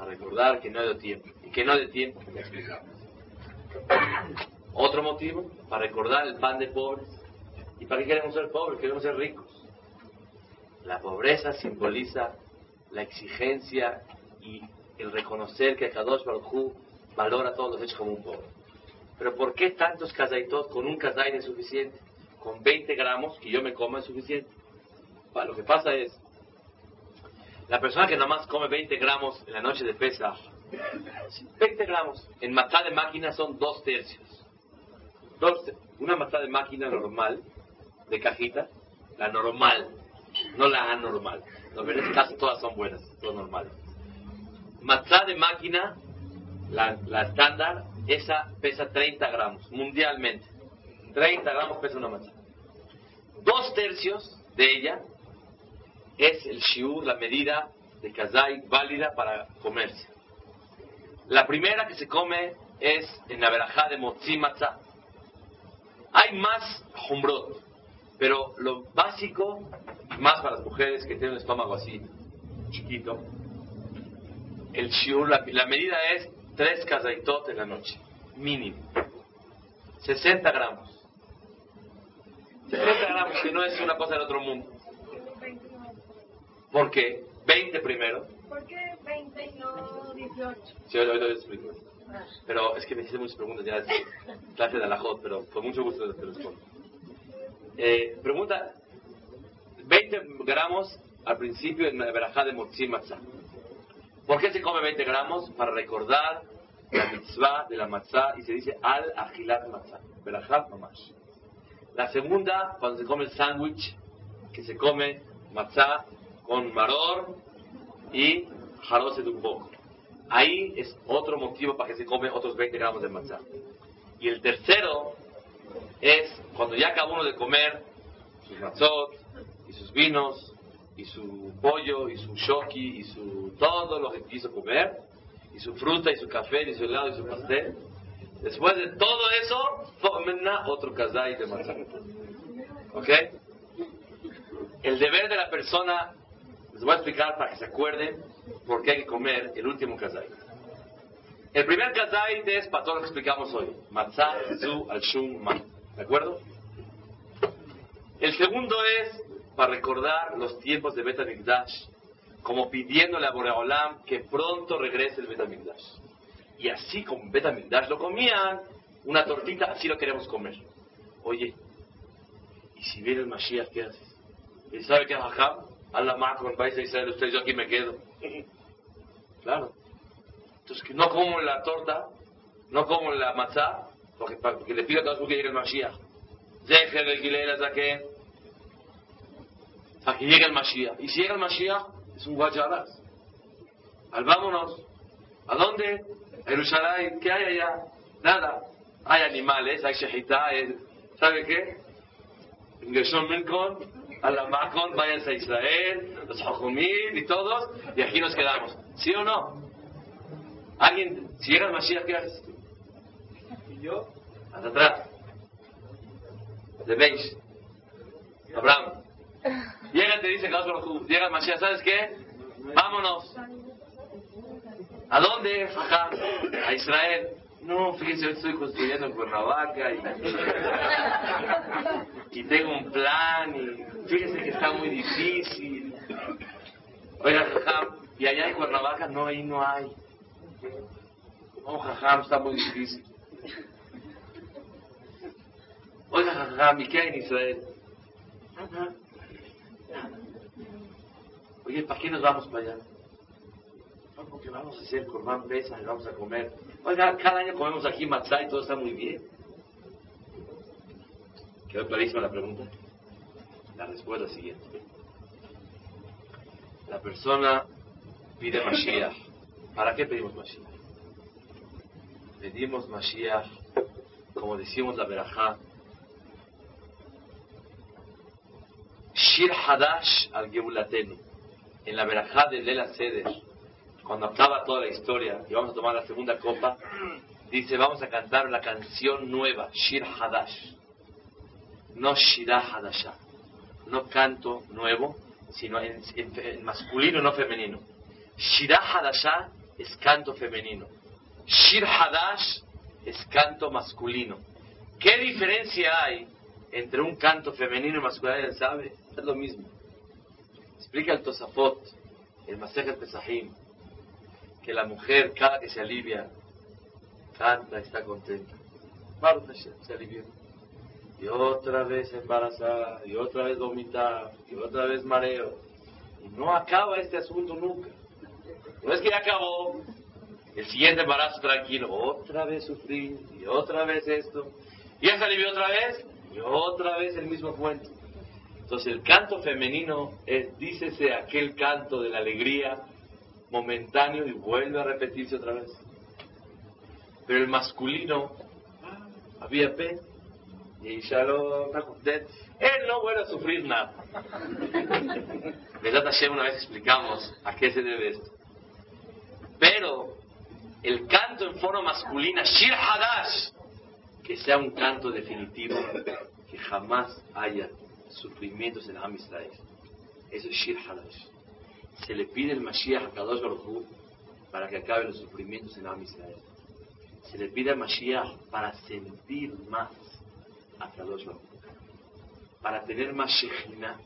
[0.00, 1.28] Para recordar que no de tiempo.
[1.44, 2.88] Y que no de tiempo, me explicamos.
[4.72, 7.06] Otro motivo, para recordar el pan de pobres.
[7.78, 8.80] ¿Y para qué queremos ser pobres?
[8.80, 9.44] Queremos ser ricos.
[10.86, 12.32] La pobreza simboliza
[12.92, 14.00] la exigencia
[14.40, 14.62] y
[14.96, 16.72] el reconocer que Kadosh Baruj
[17.14, 18.46] valora todos los hechos como un pobre.
[19.18, 20.70] Pero ¿por qué tantos kazaitot?
[20.70, 21.98] Con un kazait es suficiente.
[22.42, 24.48] Con 20 gramos que yo me como es suficiente.
[25.34, 26.18] lo que pasa es,
[27.70, 30.34] la persona que nada más come 20 gramos en la noche de pesa,
[31.60, 34.28] 20 gramos, en matá de máquina son dos tercios.
[35.38, 37.40] Dos, una matá de máquina normal,
[38.08, 38.66] de cajita,
[39.18, 39.88] la normal,
[40.56, 41.44] no la anormal.
[41.76, 43.72] En este caso todas son buenas, todas normales.
[44.82, 45.94] Matzá de máquina,
[46.72, 50.44] la, la estándar, esa pesa 30 gramos, mundialmente.
[51.14, 52.32] 30 gramos pesa una matzá.
[53.44, 55.00] dos tercios de ella
[56.20, 57.70] es el shiur, la medida
[58.02, 60.06] de kazai válida para comerse.
[61.28, 64.78] La primera que se come es en la verajá de motzi matzah.
[66.12, 67.62] Hay más humbrot,
[68.18, 69.60] pero lo básico,
[70.18, 72.02] más para las mujeres que tienen un estómago así
[72.70, 73.18] chiquito,
[74.72, 77.98] el shiur, la, la medida es tres kazaitot en la noche,
[78.36, 78.78] mínimo.
[80.02, 80.90] 60 gramos.
[82.68, 84.79] 60 gramos, que no es una cosa del otro mundo.
[86.72, 87.24] ¿Por qué?
[87.46, 88.26] 20 primero.
[88.48, 90.60] ¿Por qué 20 y no 18?
[90.88, 91.70] Sí, ahorita les explico.
[92.46, 93.86] Pero es que me hiciste muchas preguntas, ya es
[94.56, 96.60] clase de alajot, pero con mucho gusto te respondo.
[97.76, 98.72] Eh, pregunta,
[99.84, 103.18] 20 gramos al principio en la verajá de Motzi Matzah.
[104.26, 105.50] ¿Por qué se come 20 gramos?
[105.50, 106.42] Para recordar
[106.92, 111.10] la mitzvah de la matzah y se dice al agilat matzah, verajá mamash.
[111.94, 113.96] La segunda, cuando se come el sándwich,
[114.52, 116.04] que se come matzah
[116.50, 117.36] con maror
[118.12, 119.70] y un poco.
[120.28, 123.38] Ahí es otro motivo para que se come otros 20 gramos de matzah.
[124.18, 125.12] Y el tercero
[126.00, 127.84] es cuando ya acabó uno de comer
[128.48, 129.14] sus matzot
[129.68, 130.52] y sus vinos
[130.96, 135.02] y su pollo y su shoki y su todo lo que quiso comer
[135.54, 137.76] y su fruta y su café y su helado y su pastel.
[138.42, 141.76] Después de todo eso, tomenna otro kazai de matzah.
[142.94, 143.08] ¿Ok?
[144.82, 146.14] El deber de la persona,
[146.80, 148.24] les voy a explicar para que se acuerden
[148.66, 150.26] por qué hay que comer el último kazai.
[151.52, 153.76] El primer kazai es para todo lo que explicamos hoy.
[153.90, 155.60] Matzah, zu, al shum, ma.
[155.94, 156.40] ¿De acuerdo?
[158.18, 159.22] El segundo es
[159.54, 161.84] para recordar los tiempos de Bet HaMikdash,
[162.42, 165.84] como pidiéndole a Boreolam que pronto regrese el Bet HaMikdash.
[166.60, 168.62] Y así como Bet HaMikdash lo comían,
[169.04, 170.54] una tortita, así lo queremos comer.
[171.24, 171.52] Oye,
[172.74, 174.16] ¿y si viene el Mashiach, qué haces?
[174.72, 175.69] ¿Y sabe qué, Jajam?
[175.92, 177.96] Allah Macron, vais a Israel, usted, yo aquí me quedo.
[179.42, 179.72] Claro.
[180.60, 182.06] Entonces, que no como la torta,
[182.70, 183.88] no como la matzá,
[184.18, 185.94] porque, porque le pido a todos que llegue el Mashiach.
[186.66, 188.02] Deje el Gilel Azaken,
[190.06, 191.00] a que llegue el Mashiach.
[191.00, 191.82] Y si llega el Mashiach,
[192.16, 192.88] es un guacharaz.
[194.12, 194.80] Al vámonos.
[195.48, 196.00] ¿A dónde?
[196.46, 197.18] A Jerusalén.
[197.20, 197.84] ¿Qué hay allá?
[198.22, 198.62] Nada.
[199.04, 200.76] Hay animales, hay shejitá, hay-
[201.18, 201.76] ¿sabe qué?
[202.92, 203.78] Gershon Milcon,
[204.22, 208.76] Alamacon, váyanse a Israel, los Jajumim y todos, y aquí nos quedamos.
[208.96, 209.62] ¿Sí o no?
[210.78, 212.42] Alguien, si llega el Mashiach, ¿qué haces?
[213.70, 214.08] Y yo,
[214.52, 215.10] Hasta atrás.
[216.86, 217.36] De Beis.
[218.56, 219.02] Abraham.
[219.92, 220.50] Llega y te dice,
[221.08, 222.16] llega Mashiach, ¿sabes qué?
[222.74, 223.34] Vámonos.
[225.08, 226.10] ¿A dónde, Jajam?
[226.66, 227.39] A Israel.
[227.62, 229.92] No, fíjense, yo estoy construyendo en Cuernavaca
[232.30, 235.94] y, tengo un plan y fíjense que está muy difícil.
[237.22, 239.92] Oiga, Jajam, y allá en Cuernavaca no, ahí no hay.
[241.66, 243.04] No, Jajam, está muy difícil.
[246.10, 247.60] Oiga, Jajam, ¿y qué hay en Israel?
[251.66, 252.76] Oye, ¿para qué nos vamos para allá?
[254.16, 256.52] No, porque vamos a hacer Corban Pesa y vamos a comer.
[256.84, 259.22] Oiga, cada año comemos aquí matzá y todo está muy bien.
[261.68, 262.64] ¿Quedó clarísima la pregunta?
[263.76, 264.82] La respuesta es la siguiente.
[266.88, 267.64] La persona
[268.38, 269.14] pide Mashiach.
[269.74, 270.66] ¿Para qué pedimos Mashiach?
[272.40, 273.46] Pedimos Mashiach,
[274.34, 275.58] como decimos la verajá,
[279.14, 281.16] Shir Hadash al Gebulatenu,
[281.84, 283.26] en la verajá de Lela Seder,
[284.10, 286.76] cuando acaba toda la historia y vamos a tomar la segunda copa,
[287.52, 290.72] dice, vamos a cantar la canción nueva, Shir Hadash,
[291.94, 293.14] no Shirah Hadashah,
[293.86, 295.14] no canto nuevo,
[295.52, 296.02] sino en,
[296.64, 297.78] masculino, no femenino.
[298.36, 299.48] Shirah Hadashah
[299.78, 300.88] es canto femenino.
[301.46, 302.62] Shir Hadash
[303.06, 304.38] es canto masculino.
[304.98, 306.26] ¿Qué diferencia hay
[306.72, 308.34] entre un canto femenino y masculino?
[308.34, 308.92] ¿Alguien sabe?
[309.16, 309.68] Es lo mismo.
[310.78, 311.80] Explica el Tosafot,
[312.48, 313.54] el Masejet Pesahim,
[314.70, 316.28] que la mujer cada que se alivia,
[317.36, 318.54] canta, está contenta.
[319.20, 320.22] Hashem, se alivió.
[321.20, 325.58] Y otra vez embarazada, y otra vez vomitar, y otra vez mareo.
[326.24, 327.88] Y no acaba este asunto nunca.
[328.84, 329.82] No es que ya acabó,
[330.54, 334.52] el siguiente embarazo tranquilo, otra vez sufrir, y otra vez esto,
[335.00, 337.90] y ya se alivió otra vez, y otra vez el mismo cuento.
[338.60, 342.84] Entonces el canto femenino es, dícese, aquel canto de la alegría
[343.50, 345.70] momentáneo y vuelve a repetirse otra vez.
[347.26, 348.32] Pero el masculino,
[348.82, 349.08] ah,
[349.40, 350.00] había pena,
[350.82, 352.30] Y Shalom está contento.
[352.58, 353.92] Él no vuelve a sufrir nada.
[355.82, 358.30] Verdad Hashem una vez explicamos a qué se debe esto.
[359.58, 360.16] Pero
[360.82, 363.50] el canto en forma masculina, Shir Hadash,
[364.24, 365.76] que sea un canto definitivo,
[366.50, 367.68] que jamás haya
[368.08, 369.50] sufrimientos en Am Israel.
[370.30, 371.26] Eso es Shir Hadash.
[372.06, 373.84] Se le pide el Mashiach a Kadosh Baruj
[374.50, 376.36] para que acabe los sufrimientos en Am Israel.
[377.30, 379.90] Se le pide al Mashiach para sentir más
[380.78, 381.42] a Kadosh Baruj.
[382.62, 383.98] Para tener más Shekhinah.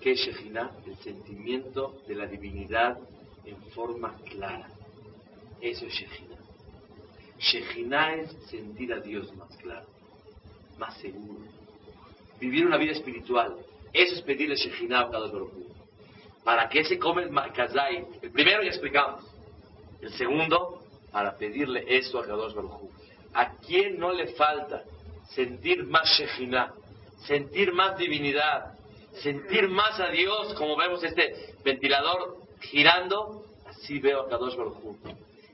[0.00, 0.70] ¿Qué es Shekhinah?
[0.86, 2.98] El sentimiento de la divinidad
[3.44, 4.68] en forma clara.
[5.60, 6.38] Eso es Shekhinah.
[7.38, 9.86] Shekhinah es sentir a Dios más claro,
[10.78, 11.40] más seguro.
[12.38, 13.56] Vivir una vida espiritual.
[13.92, 15.69] Eso es pedirle Shekhinah a Baruj Hu.
[16.44, 18.06] ¿Para qué se come el Kazai?
[18.22, 19.24] El primero ya explicamos.
[20.00, 20.80] El segundo,
[21.12, 22.90] para pedirle eso a Kadosh Baruj.
[23.34, 24.82] ¿A quién no le falta
[25.34, 26.72] sentir más Shekhinah?
[27.26, 28.74] Sentir más divinidad.
[29.22, 33.44] Sentir más a Dios, como vemos este ventilador girando.
[33.66, 34.96] Así veo a Kadosh Baruj.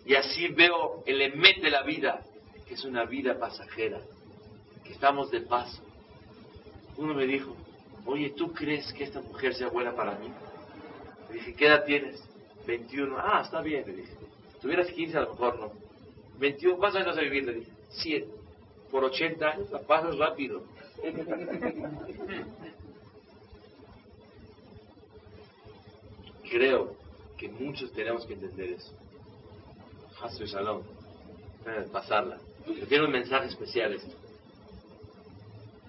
[0.05, 2.23] Y así veo el emet de la vida,
[2.69, 4.01] que es una vida pasajera,
[4.85, 5.83] que estamos de paso.
[6.97, 7.57] Uno me dijo,
[8.05, 10.29] oye, ¿tú crees que esta mujer sea buena para mí?
[11.37, 12.19] Dije, ¿qué edad tienes?
[12.67, 13.15] 21.
[13.19, 14.15] Ah, está bien, le dije.
[14.63, 15.71] Tuvieras 15, a lo mejor no.
[16.39, 17.45] 21, ¿cuántos años vas a vivir?
[17.45, 18.25] Le dije, 100.
[18.91, 20.63] Por 80 años la pasas rápido.
[26.51, 26.97] Creo
[27.37, 28.95] que muchos tenemos que entender eso.
[30.23, 30.81] Hasu Shalom.
[31.67, 32.39] Eh, pasarla.
[32.89, 34.17] Tiene un mensaje especial esto.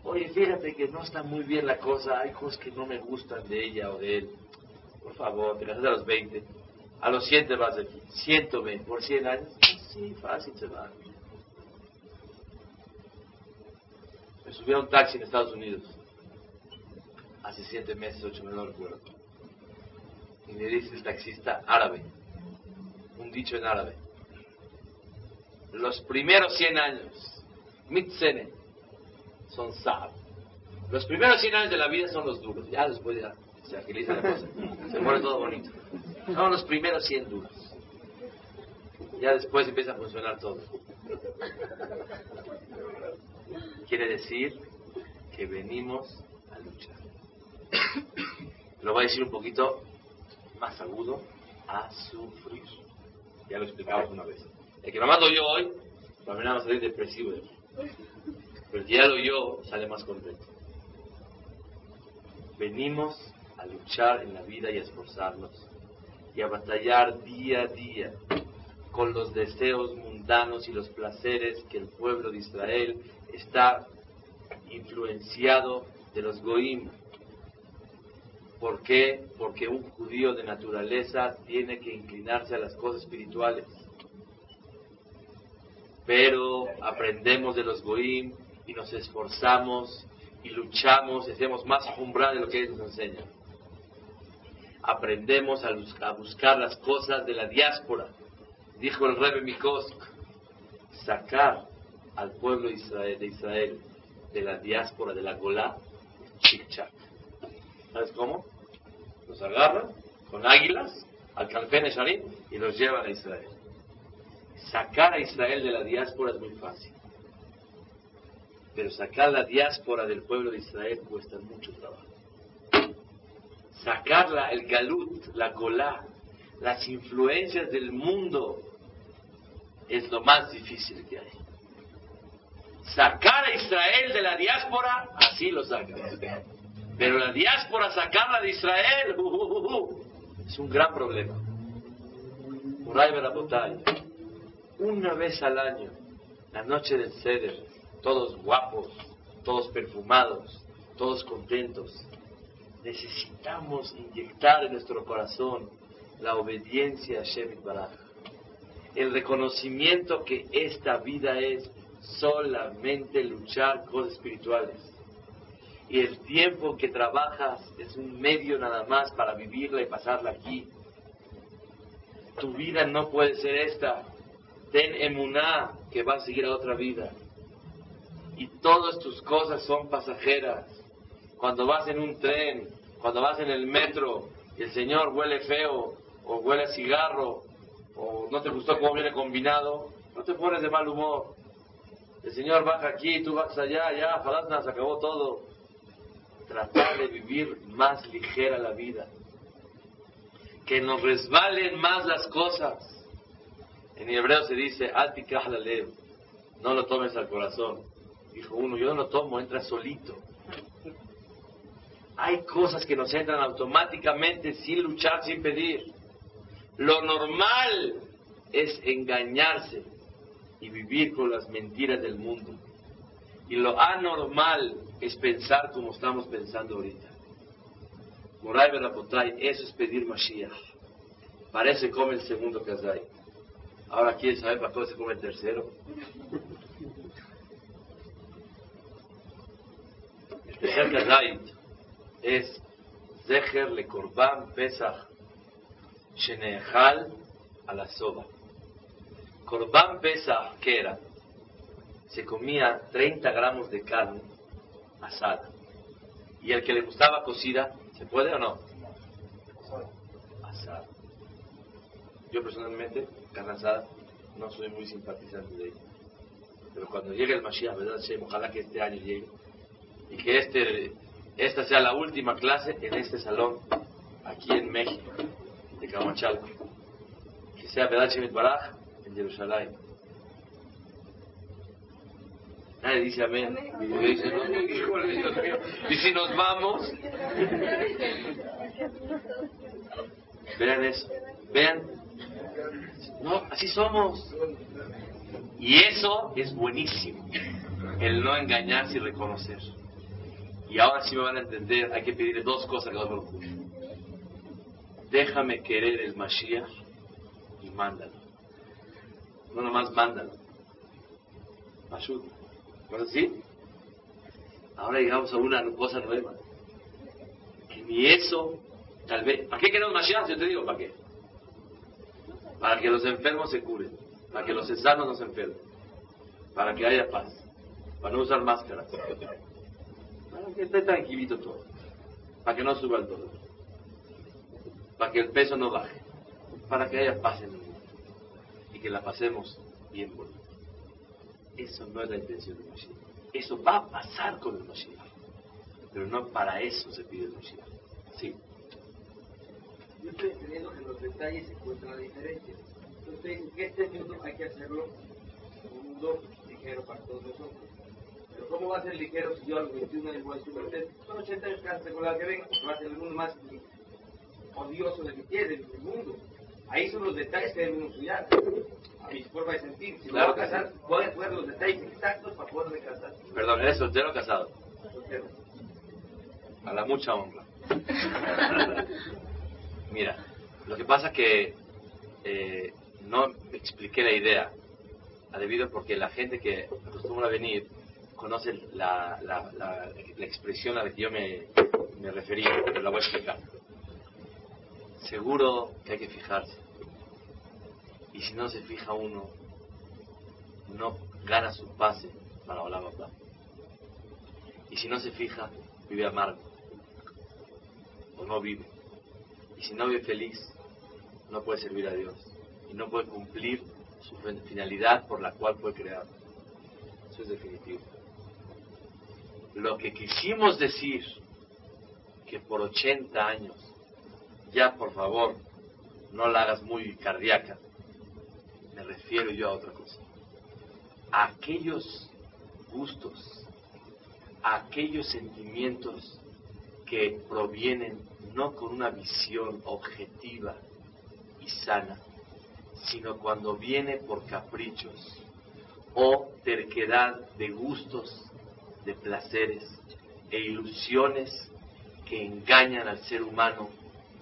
[0.04, 3.48] Oye, fíjate que no está muy bien la cosa, hay cosas que no me gustan
[3.48, 4.30] de ella o de él.
[5.08, 6.44] Por favor, te casas a los 20.
[7.00, 8.02] A los 100 te vas de aquí.
[8.26, 9.54] 120 por 100 años.
[9.94, 10.92] Sí, fácil se va.
[14.46, 15.82] Me subí a un taxi en Estados Unidos.
[17.42, 19.00] Hace 7 meses, 8 meses, no recuerdo.
[20.50, 22.02] Y me dice el taxista árabe.
[23.18, 23.96] Un dicho en árabe.
[25.72, 27.44] Los primeros 100 años,
[27.88, 28.50] mitzene,
[29.52, 30.12] son sab.
[30.92, 32.70] Los primeros 100 años de la vida son los duros.
[32.70, 33.34] Ya después ya
[33.70, 34.48] se agiliza la cosa.
[34.92, 35.70] Se pone todo bonito.
[36.26, 37.52] Son los primeros 100 duros.
[39.22, 40.60] Ya después empieza a funcionar todo.
[43.88, 44.60] Quiere decir
[45.36, 46.98] que venimos a luchar.
[48.82, 49.82] Lo voy a decir un poquito
[50.60, 51.22] más agudo,
[51.68, 52.64] a sufrir.
[53.50, 54.44] Ya lo explicamos una vez.
[54.84, 57.42] El que nomás lo oyó hoy, mí va a salir depresivo de.
[58.72, 60.46] Pero el que ya lo oyó, sale más contento.
[62.58, 63.16] Venimos
[63.58, 65.52] a luchar en la vida y a esforzarnos
[66.36, 68.14] y a batallar día a día
[68.92, 73.02] con los deseos mundanos y los placeres que el pueblo de Israel
[73.34, 73.88] está
[74.70, 76.90] influenciado de los goim.
[78.60, 79.26] ¿Por qué?
[79.38, 83.66] Porque un judío de naturaleza tiene que inclinarse a las cosas espirituales.
[86.06, 88.34] Pero aprendemos de los goim
[88.66, 90.08] y nos esforzamos
[90.44, 93.37] y luchamos y hacemos más jumbra de lo que ellos nos enseñan.
[94.88, 98.08] Aprendemos a, buscar las cosas de la diáspora.
[98.80, 99.94] Dijo el Rebbe Mikosk,
[101.04, 101.66] sacar
[102.16, 103.82] al pueblo de Israel,
[104.34, 105.76] de la diáspora de la Golá,
[106.40, 106.90] chic-chac.
[107.92, 108.46] ¿Sabes cómo?
[109.28, 109.92] Los agarran
[110.32, 113.50] con águilas al Calfen Sharim y los llevan a Israel.
[114.72, 116.94] Sacar a Israel de la diáspora es muy fácil.
[118.74, 122.17] Pero sacar la diáspora del pueblo de Israel cuesta mucho trabajo.
[123.84, 126.06] Sacarla, el galut, la golá,
[126.62, 128.60] las influencias del mundo
[129.88, 131.32] es lo más difícil que hay.
[132.96, 136.02] Sacar a Israel de la diáspora, así lo sacan.
[136.98, 140.04] Pero la diáspora, sacarla de Israel, uh, uh, uh,
[140.48, 141.36] es un gran problema.
[144.80, 145.92] Una vez al año,
[146.54, 147.56] la noche del Seder,
[148.02, 148.88] todos guapos,
[149.44, 150.64] todos perfumados,
[150.98, 151.94] todos contentos.
[152.88, 155.70] Necesitamos inyectar en nuestro corazón
[156.22, 157.92] la obediencia a Shemit Baraj.
[158.96, 161.70] El reconocimiento que esta vida es
[162.00, 164.78] solamente luchar cosas espirituales.
[165.90, 170.70] Y el tiempo que trabajas es un medio nada más para vivirla y pasarla aquí.
[172.40, 174.04] Tu vida no puede ser esta.
[174.72, 177.12] Ten emuná que va a seguir a otra vida.
[178.38, 180.66] Y todas tus cosas son pasajeras.
[181.38, 185.94] Cuando vas en un tren, cuando vas en el metro y el Señor huele feo
[186.26, 187.44] o huele cigarro
[187.96, 191.36] o no te gustó cómo viene combinado, no te pones de mal humor.
[192.24, 195.42] El Señor baja aquí, tú vas allá, ya, Falasna, se acabó todo.
[196.48, 199.08] Tratar de vivir más ligera la vida.
[200.66, 203.06] Que nos resbalen más las cosas.
[203.96, 205.60] En hebreo se dice, Atikah la.
[206.62, 207.82] No lo tomes al corazón.
[208.34, 210.16] Dijo uno, yo no lo tomo, entra solito.
[212.18, 215.84] Hay cosas que nos entran automáticamente sin luchar, sin pedir.
[216.78, 217.94] Lo normal
[218.52, 219.84] es engañarse
[220.60, 222.56] y vivir con las mentiras del mundo.
[223.50, 227.08] Y lo anormal es pensar como estamos pensando ahorita.
[228.42, 230.52] Moray Berapotay, eso es pedir Mashiach.
[231.52, 233.02] Parece come el segundo Kazay.
[233.90, 235.70] Ahora quiere saber para qué se come el tercero.
[240.48, 241.57] El tercer Kazay
[242.22, 242.62] es
[243.26, 245.08] Zecher le Korban Pesach
[246.16, 247.14] Shenehal
[247.68, 248.26] a la soba.
[249.46, 250.98] Korban Pesach, ¿qué era?
[252.10, 254.22] Se comía 30 gramos de carne
[255.02, 255.50] asada.
[256.42, 258.58] Y el que le gustaba cocida, ¿se puede o no?
[260.44, 260.86] Asada.
[262.32, 263.88] Yo personalmente, carne asada,
[264.38, 265.82] no soy muy simpatizante de ella.
[266.74, 268.00] Pero cuando llegue el Mashiach, ¿verdad?
[268.22, 269.28] Ojalá que este año llegue.
[270.10, 270.94] Y que este,
[271.38, 273.60] esta sea la última clase en este salón,
[274.26, 275.12] aquí en México,
[275.80, 276.48] de Camachalco.
[277.56, 278.10] Que sea ¿verdad?
[278.10, 278.72] Shem Baraj
[279.06, 279.88] en Jerusalén.
[282.82, 283.58] Nadie dice amén.
[283.72, 285.58] Porque dice, no, Dios mío.
[285.90, 286.92] Y si nos vamos,
[290.60, 291.10] vean eso.
[291.54, 291.82] Vean.
[293.22, 294.34] No, así somos.
[295.60, 297.28] Y eso es buenísimo.
[298.00, 299.60] El no engañarse y reconocer.
[300.70, 303.68] Y ahora sí me van a entender, hay que pedirle dos cosas que Dios me
[305.10, 306.70] Déjame querer el Mashiach
[307.62, 308.12] y mándalo.
[309.56, 310.32] No nomás mándalo.
[311.90, 312.26] Ayuda.
[312.92, 313.42] ¿No es así?
[314.76, 316.34] Ahora llegamos a una cosa nueva.
[317.70, 318.60] Que ni eso,
[319.08, 319.48] tal vez.
[319.48, 320.28] ¿Para qué queremos Mashiach?
[320.28, 320.94] Yo te digo, ¿para qué?
[322.60, 323.92] Para que los enfermos se curen.
[324.34, 325.58] Para que los sanos no se enfermen.
[326.54, 327.34] Para que haya paz.
[328.02, 328.88] Para no usar máscaras.
[330.32, 331.64] Para que esté tranquilito todo.
[332.44, 333.30] Para que no suba el dolor.
[334.98, 336.02] Para que el peso no baje.
[336.70, 337.80] Para que haya paz en el mundo.
[338.74, 339.60] Y que la pasemos
[339.92, 340.38] bien bonito.
[341.58, 342.98] Eso no es la intención del Mashiach.
[343.34, 345.08] Eso va a pasar con el Mashiach.
[345.94, 347.68] Pero no para eso se pide el Mashiach.
[348.18, 348.36] Sí.
[350.04, 352.54] Yo estoy entendiendo que en los detalles se encuentra la diferencia.
[353.00, 354.88] Entonces, que este mundo hay que hacerlo
[355.72, 357.77] un mundo ligero para todos nosotros.
[358.38, 360.88] Pero ¿cómo va a ser ligero si yo a los 21 años voy a "Usted,
[361.08, 361.62] son 80 años
[361.94, 363.36] con la que venga, porque va a ser el mundo más
[364.56, 366.16] odioso del que tiene, del mundo.
[366.70, 368.28] Ahí son los detalles que debemos estudiar.
[369.02, 369.98] A mi forma de sentir.
[370.04, 373.14] Si Claro voy a casar, voy a los detalles exactos para poderme casar.
[373.34, 374.50] Perdón, ¿eres soltero o casado?
[374.94, 375.24] Soltero.
[376.66, 377.44] A la mucha honra.
[379.92, 380.18] Mira,
[380.68, 381.54] lo que pasa que
[382.26, 382.74] eh,
[383.06, 384.52] no expliqué la idea,
[385.32, 387.68] a debido porque la gente que acostumbra a venir
[388.18, 389.90] conoce la, la, la,
[390.26, 391.46] expresión a la que yo me,
[392.02, 393.38] me referí, pero la voy a explicar.
[395.04, 396.58] Seguro que hay que fijarse.
[398.14, 399.30] Y si no se fija uno,
[400.76, 402.10] no gana su pase
[402.46, 403.10] para Olam Abba.
[404.72, 405.50] Y si no se fija,
[405.90, 406.42] vive amargo.
[408.18, 408.66] O no vive.
[409.58, 410.38] Y si no vive feliz,
[411.30, 412.16] no puede servir a Dios.
[412.70, 413.62] Y no puede cumplir
[414.02, 416.08] su fin- finalidad por la cual fue creado.
[417.12, 417.80] Eso es definitivo.
[419.58, 421.04] Lo que quisimos decir,
[422.28, 423.56] que por 80 años,
[424.54, 425.36] ya por favor,
[426.14, 427.58] no la hagas muy cardíaca,
[428.76, 430.00] me refiero yo a otra cosa.
[431.12, 432.08] A aquellos
[432.72, 433.48] gustos,
[434.44, 436.20] a aquellos sentimientos
[436.86, 437.98] que provienen
[438.36, 440.56] no con una visión objetiva
[441.42, 441.98] y sana,
[442.92, 445.18] sino cuando viene por caprichos
[445.96, 448.27] o terquedad de gustos,
[448.88, 449.64] de placeres
[450.32, 451.52] e ilusiones
[452.08, 453.70] que engañan al ser humano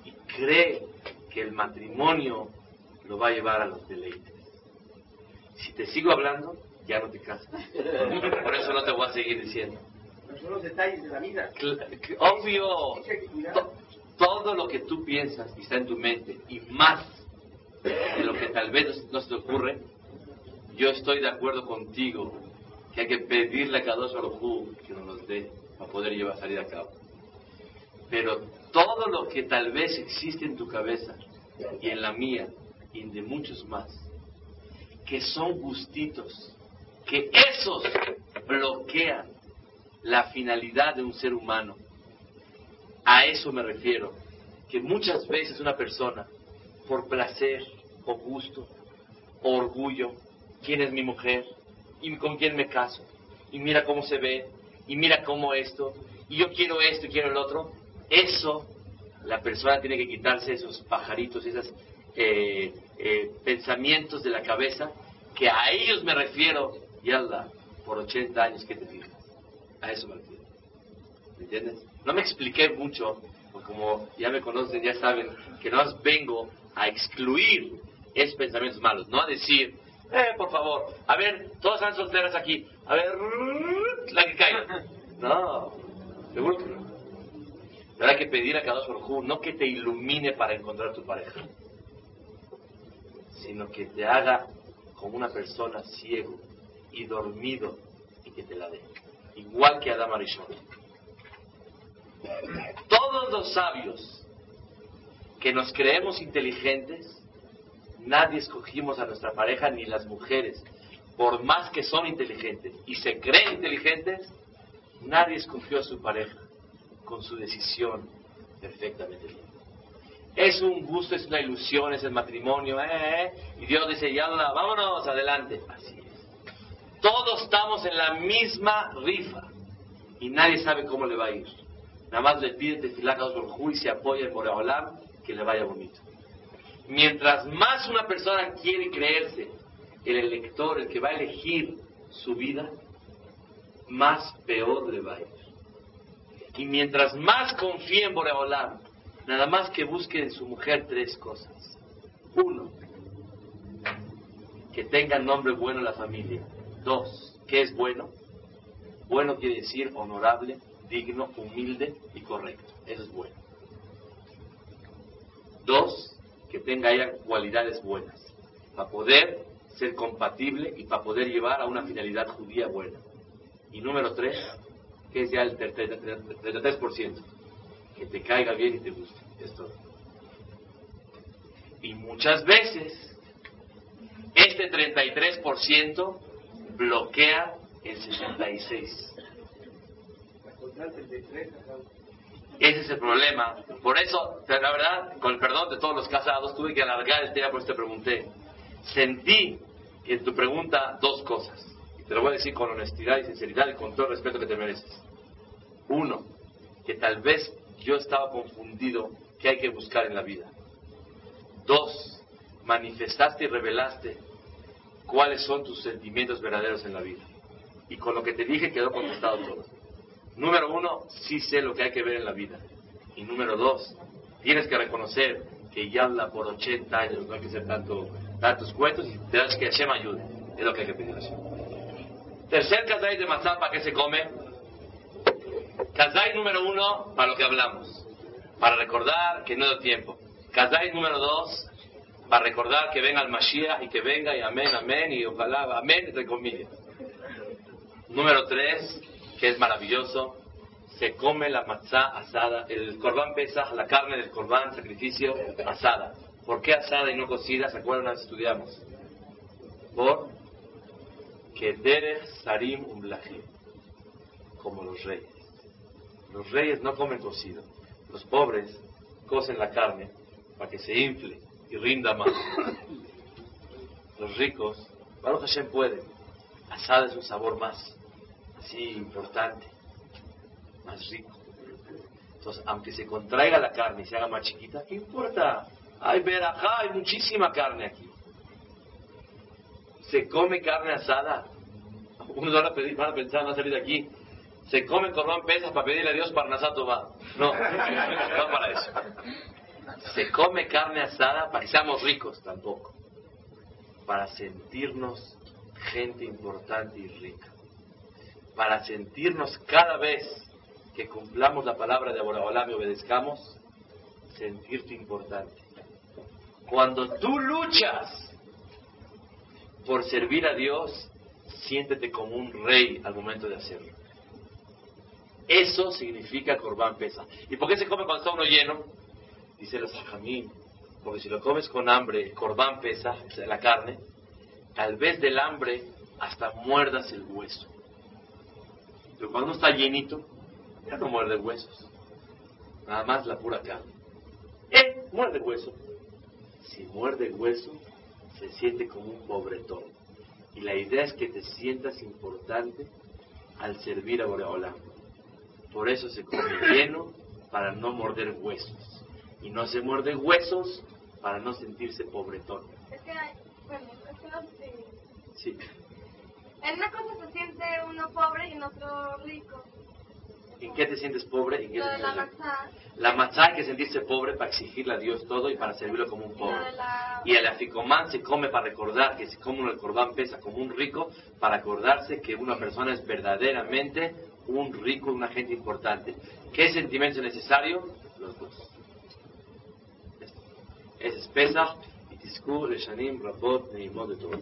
[0.04, 0.82] y cree
[1.30, 2.50] que el matrimonio
[3.08, 4.34] lo va a llevar a los deleites.
[5.58, 6.58] Si te sigo hablando,
[6.88, 7.48] ya no te casas.
[7.74, 9.80] Por eso no te voy a seguir diciendo.
[10.28, 11.52] Pero son los detalles de la vida.
[12.18, 12.68] Obvio,
[14.18, 17.06] todo lo que tú piensas y está en tu mente, y más
[17.84, 19.78] de lo que tal vez no se te ocurre,
[20.76, 22.45] yo estoy de acuerdo contigo
[22.96, 26.38] que hay que pedirle a Kadosh Baruj Hu que nos los dé para poder llevar
[26.38, 26.90] salir a cabo.
[28.10, 28.42] Pero
[28.72, 31.14] todo lo que tal vez existe en tu cabeza
[31.82, 32.48] y en la mía
[32.94, 33.92] y en de muchos más,
[35.06, 36.54] que son gustitos
[37.06, 37.84] que esos
[38.48, 39.28] bloquean
[40.04, 41.76] la finalidad de un ser humano.
[43.04, 44.14] A eso me refiero,
[44.70, 46.26] que muchas veces una persona,
[46.88, 47.64] por placer
[48.06, 48.68] o gusto
[49.42, 50.14] o orgullo,
[50.64, 51.46] quién es mi mujer
[52.02, 53.04] y con quién me caso,
[53.52, 54.46] y mira cómo se ve,
[54.88, 55.94] y mira cómo esto,
[56.30, 57.72] y yo quiero esto y quiero el otro,
[58.10, 58.66] eso
[59.26, 61.72] la persona tiene que quitarse esos pajaritos, esos
[62.16, 64.92] eh, eh, pensamientos de la cabeza,
[65.36, 67.48] que a ellos me refiero, y Allah,
[67.86, 69.12] por 80 años que te fijas.
[69.82, 70.44] A eso me refiero.
[71.38, 71.84] ¿Me entiendes?
[72.06, 73.22] No me expliqué mucho,
[73.66, 75.28] como ya me conocen, ya saben
[75.62, 77.74] que no vengo a excluir
[78.14, 79.76] esos pensamientos malos, no a decir,
[80.12, 83.12] eh, por favor, a ver, todas están solteras aquí, a ver,
[84.12, 84.84] la que caiga.
[85.20, 85.74] No,
[86.34, 86.86] seguro que no.
[88.18, 91.42] Que pedir a cada uno no que te ilumine para encontrar tu pareja,
[93.42, 94.48] sino que te haga
[94.96, 96.40] como una persona ciego
[96.92, 97.78] y dormido
[98.24, 98.82] y que te la dé.
[99.36, 100.46] Igual que Adam Arishon.
[102.88, 104.26] Todos los sabios
[105.40, 107.22] que nos creemos inteligentes,
[108.06, 110.64] nadie escogimos a nuestra pareja ni las mujeres.
[111.18, 114.32] Por más que son inteligentes y se creen inteligentes,
[115.02, 116.38] nadie escogió a su pareja
[117.06, 118.10] con su decisión
[118.60, 119.46] perfectamente bien.
[120.36, 122.88] Es un gusto, es una ilusión, es el matrimonio, ¿eh?
[122.92, 123.32] ¿eh?
[123.62, 125.62] y Dios dice, ya vámonos, adelante.
[125.70, 127.02] Así es.
[127.02, 129.44] Todos estamos en la misma rifa
[130.20, 131.48] y nadie sabe cómo le va a ir.
[132.12, 136.00] Nada más le pide tefilaca a y se apoya por Olam que le vaya bonito.
[136.88, 139.50] Mientras más una persona quiere creerse
[140.06, 141.78] el elector, el que va a elegir
[142.10, 142.70] su vida,
[143.90, 145.28] más peor le va a ir.
[146.58, 148.80] Y mientras más confíe en Boreolam,
[149.28, 151.78] nada más que busque en su mujer tres cosas.
[152.36, 152.70] Uno,
[154.74, 156.42] que tenga nombre bueno en la familia.
[156.84, 158.10] Dos, ¿qué es bueno?
[159.08, 160.58] Bueno quiere decir honorable,
[160.90, 162.74] digno, humilde y correcto.
[162.86, 163.36] Eso es bueno.
[165.66, 166.15] Dos,
[166.50, 168.20] que tenga ella cualidades buenas,
[168.76, 169.46] para poder
[169.78, 173.00] ser compatible y para poder llevar a una finalidad judía buena.
[173.72, 174.38] Y número tres,
[175.12, 177.16] que es ya el 33%,
[177.98, 179.20] que te caiga bien y te guste.
[179.44, 179.70] Esto.
[181.82, 183.16] Y muchas veces
[184.34, 186.20] este 33%
[186.78, 189.16] bloquea el 66%.
[192.60, 193.56] Ese es el problema.
[193.82, 197.34] Por eso, la verdad, con el perdón de todos los casados, tuve que alargar el
[197.34, 198.28] tema, por eso te pregunté.
[198.94, 199.60] Sentí
[200.06, 201.66] en tu pregunta dos cosas.
[202.08, 204.46] Te lo voy a decir con honestidad y sinceridad y con todo el respeto que
[204.46, 205.02] te mereces.
[205.90, 206.24] Uno,
[206.86, 210.50] que tal vez yo estaba confundido qué hay que buscar en la vida.
[211.66, 212.22] Dos,
[212.64, 214.18] manifestaste y revelaste
[215.08, 217.24] cuáles son tus sentimientos verdaderos en la vida.
[217.90, 219.66] Y con lo que te dije quedó contestado todo.
[220.36, 222.60] Número uno, sí sé lo que hay que ver en la vida.
[223.16, 223.96] Y número dos,
[224.44, 228.10] tienes que reconocer que ya habla por 80 años, no hay que hacer tanto,
[228.40, 230.22] tantos cuentos y te das que Hashem ayude.
[230.58, 231.36] Es lo que hay que pedir a Hashem.
[232.50, 234.24] Tercer kazay de mazá, ¿para qué se come?
[235.94, 238.06] Kazay número uno, para lo que hablamos.
[238.60, 240.18] Para recordar que no da tiempo.
[240.52, 241.70] Kazay número dos,
[242.30, 246.06] para recordar que venga el Mashiach y que venga y amén, amén y ojalá, amén,
[246.08, 246.70] entre comillas.
[248.10, 249.02] Número tres,
[249.48, 250.38] es maravilloso,
[250.98, 255.36] se come la matzá asada, el corbán pesa, la carne del corbán, sacrificio
[255.66, 256.14] asada.
[256.46, 257.70] ¿Por qué asada y no cocida?
[257.70, 258.14] ¿Se acuerdan?
[258.14, 258.82] Estudiamos.
[259.96, 260.30] Por
[261.56, 263.42] que Derech Sarim Umlahim,
[264.62, 265.30] como los reyes.
[266.34, 267.64] Los reyes no comen cocido.
[268.12, 268.78] Los pobres
[269.28, 270.10] cocen la carne
[270.58, 271.40] para que se infle
[271.70, 272.32] y rinda más.
[274.20, 274.88] Los ricos,
[275.22, 276.02] Baruch Hashem puede.
[276.70, 277.96] Asada es un sabor más,
[278.66, 279.68] así importante,
[280.86, 281.32] más rico.
[282.38, 285.68] Entonces, aunque se contraiga la carne y se haga más chiquita, ¿qué importa?
[286.00, 288.10] Hay verajá, hay muchísima carne aquí
[290.10, 291.46] se come carne asada.
[292.20, 294.10] A, pedir, van a pensar, van a salir de aquí,
[294.70, 297.10] se come corbán pesas para pedirle a Dios para Nasato va.
[297.38, 298.92] No, no para eso.
[300.14, 302.94] Se come carne asada para que seamos ricos tampoco.
[304.06, 305.38] Para sentirnos
[305.92, 307.48] gente importante y rica.
[308.56, 310.24] Para sentirnos cada vez
[310.96, 313.58] que cumplamos la palabra de Aborabalá y obedezcamos,
[314.38, 315.62] sentirte importante.
[316.68, 318.32] Cuando tú luchas
[319.86, 321.10] por servir a Dios,
[321.68, 323.94] siéntete como un rey al momento de hacerlo.
[325.48, 327.26] Eso significa corbán pesa.
[327.50, 328.84] ¿Y por qué se come cuando está uno lleno?
[329.60, 330.52] Dice los sajamín,
[331.04, 334.00] porque si lo comes con hambre, corbán pesa, la carne,
[334.74, 335.84] tal vez del hambre
[336.20, 337.68] hasta muerdas el hueso.
[339.18, 340.22] Pero cuando está llenito,
[340.88, 341.90] ya no muerde huesos.
[342.88, 343.92] Nada más la pura carne.
[344.70, 345.74] Él muerde hueso.
[346.64, 347.72] Si muerde hueso,
[348.40, 349.84] se siente como un pobretón.
[350.56, 352.88] Y la idea es que te sientas importante
[353.60, 354.76] al servir a Boreolam.
[355.72, 357.12] Por eso se come lleno
[357.52, 359.04] para no morder huesos.
[359.42, 360.84] Y no se muerde huesos
[361.22, 362.64] para no sentirse pobretón.
[362.92, 363.34] Es que hay,
[363.68, 364.74] bueno, es que no sé.
[365.36, 365.58] Sí.
[366.66, 369.64] En una cosa se siente uno pobre y en otro rico.
[370.62, 371.64] ¿En qué te sientes pobre?
[371.64, 372.44] ¿En qué Lo te de la sientes rico?
[372.44, 376.08] matzá, La matzá hay que sentirse pobre para exigirle a Dios todo y para servirlo
[376.08, 376.72] como un pobre.
[376.72, 377.22] la...
[377.26, 380.58] Y el aficomán se come para recordar que si come uno el corbán pesa como
[380.58, 384.16] un rico, para acordarse que una persona es verdaderamente
[384.48, 386.16] un rico, una gente importante.
[386.54, 387.86] ¿Qué sentimiento es necesario?
[388.18, 388.72] Los dos.
[391.00, 391.76] Es Pesach
[392.12, 394.40] y Tizkur, Reshanim, Rabot, Neimot de todo.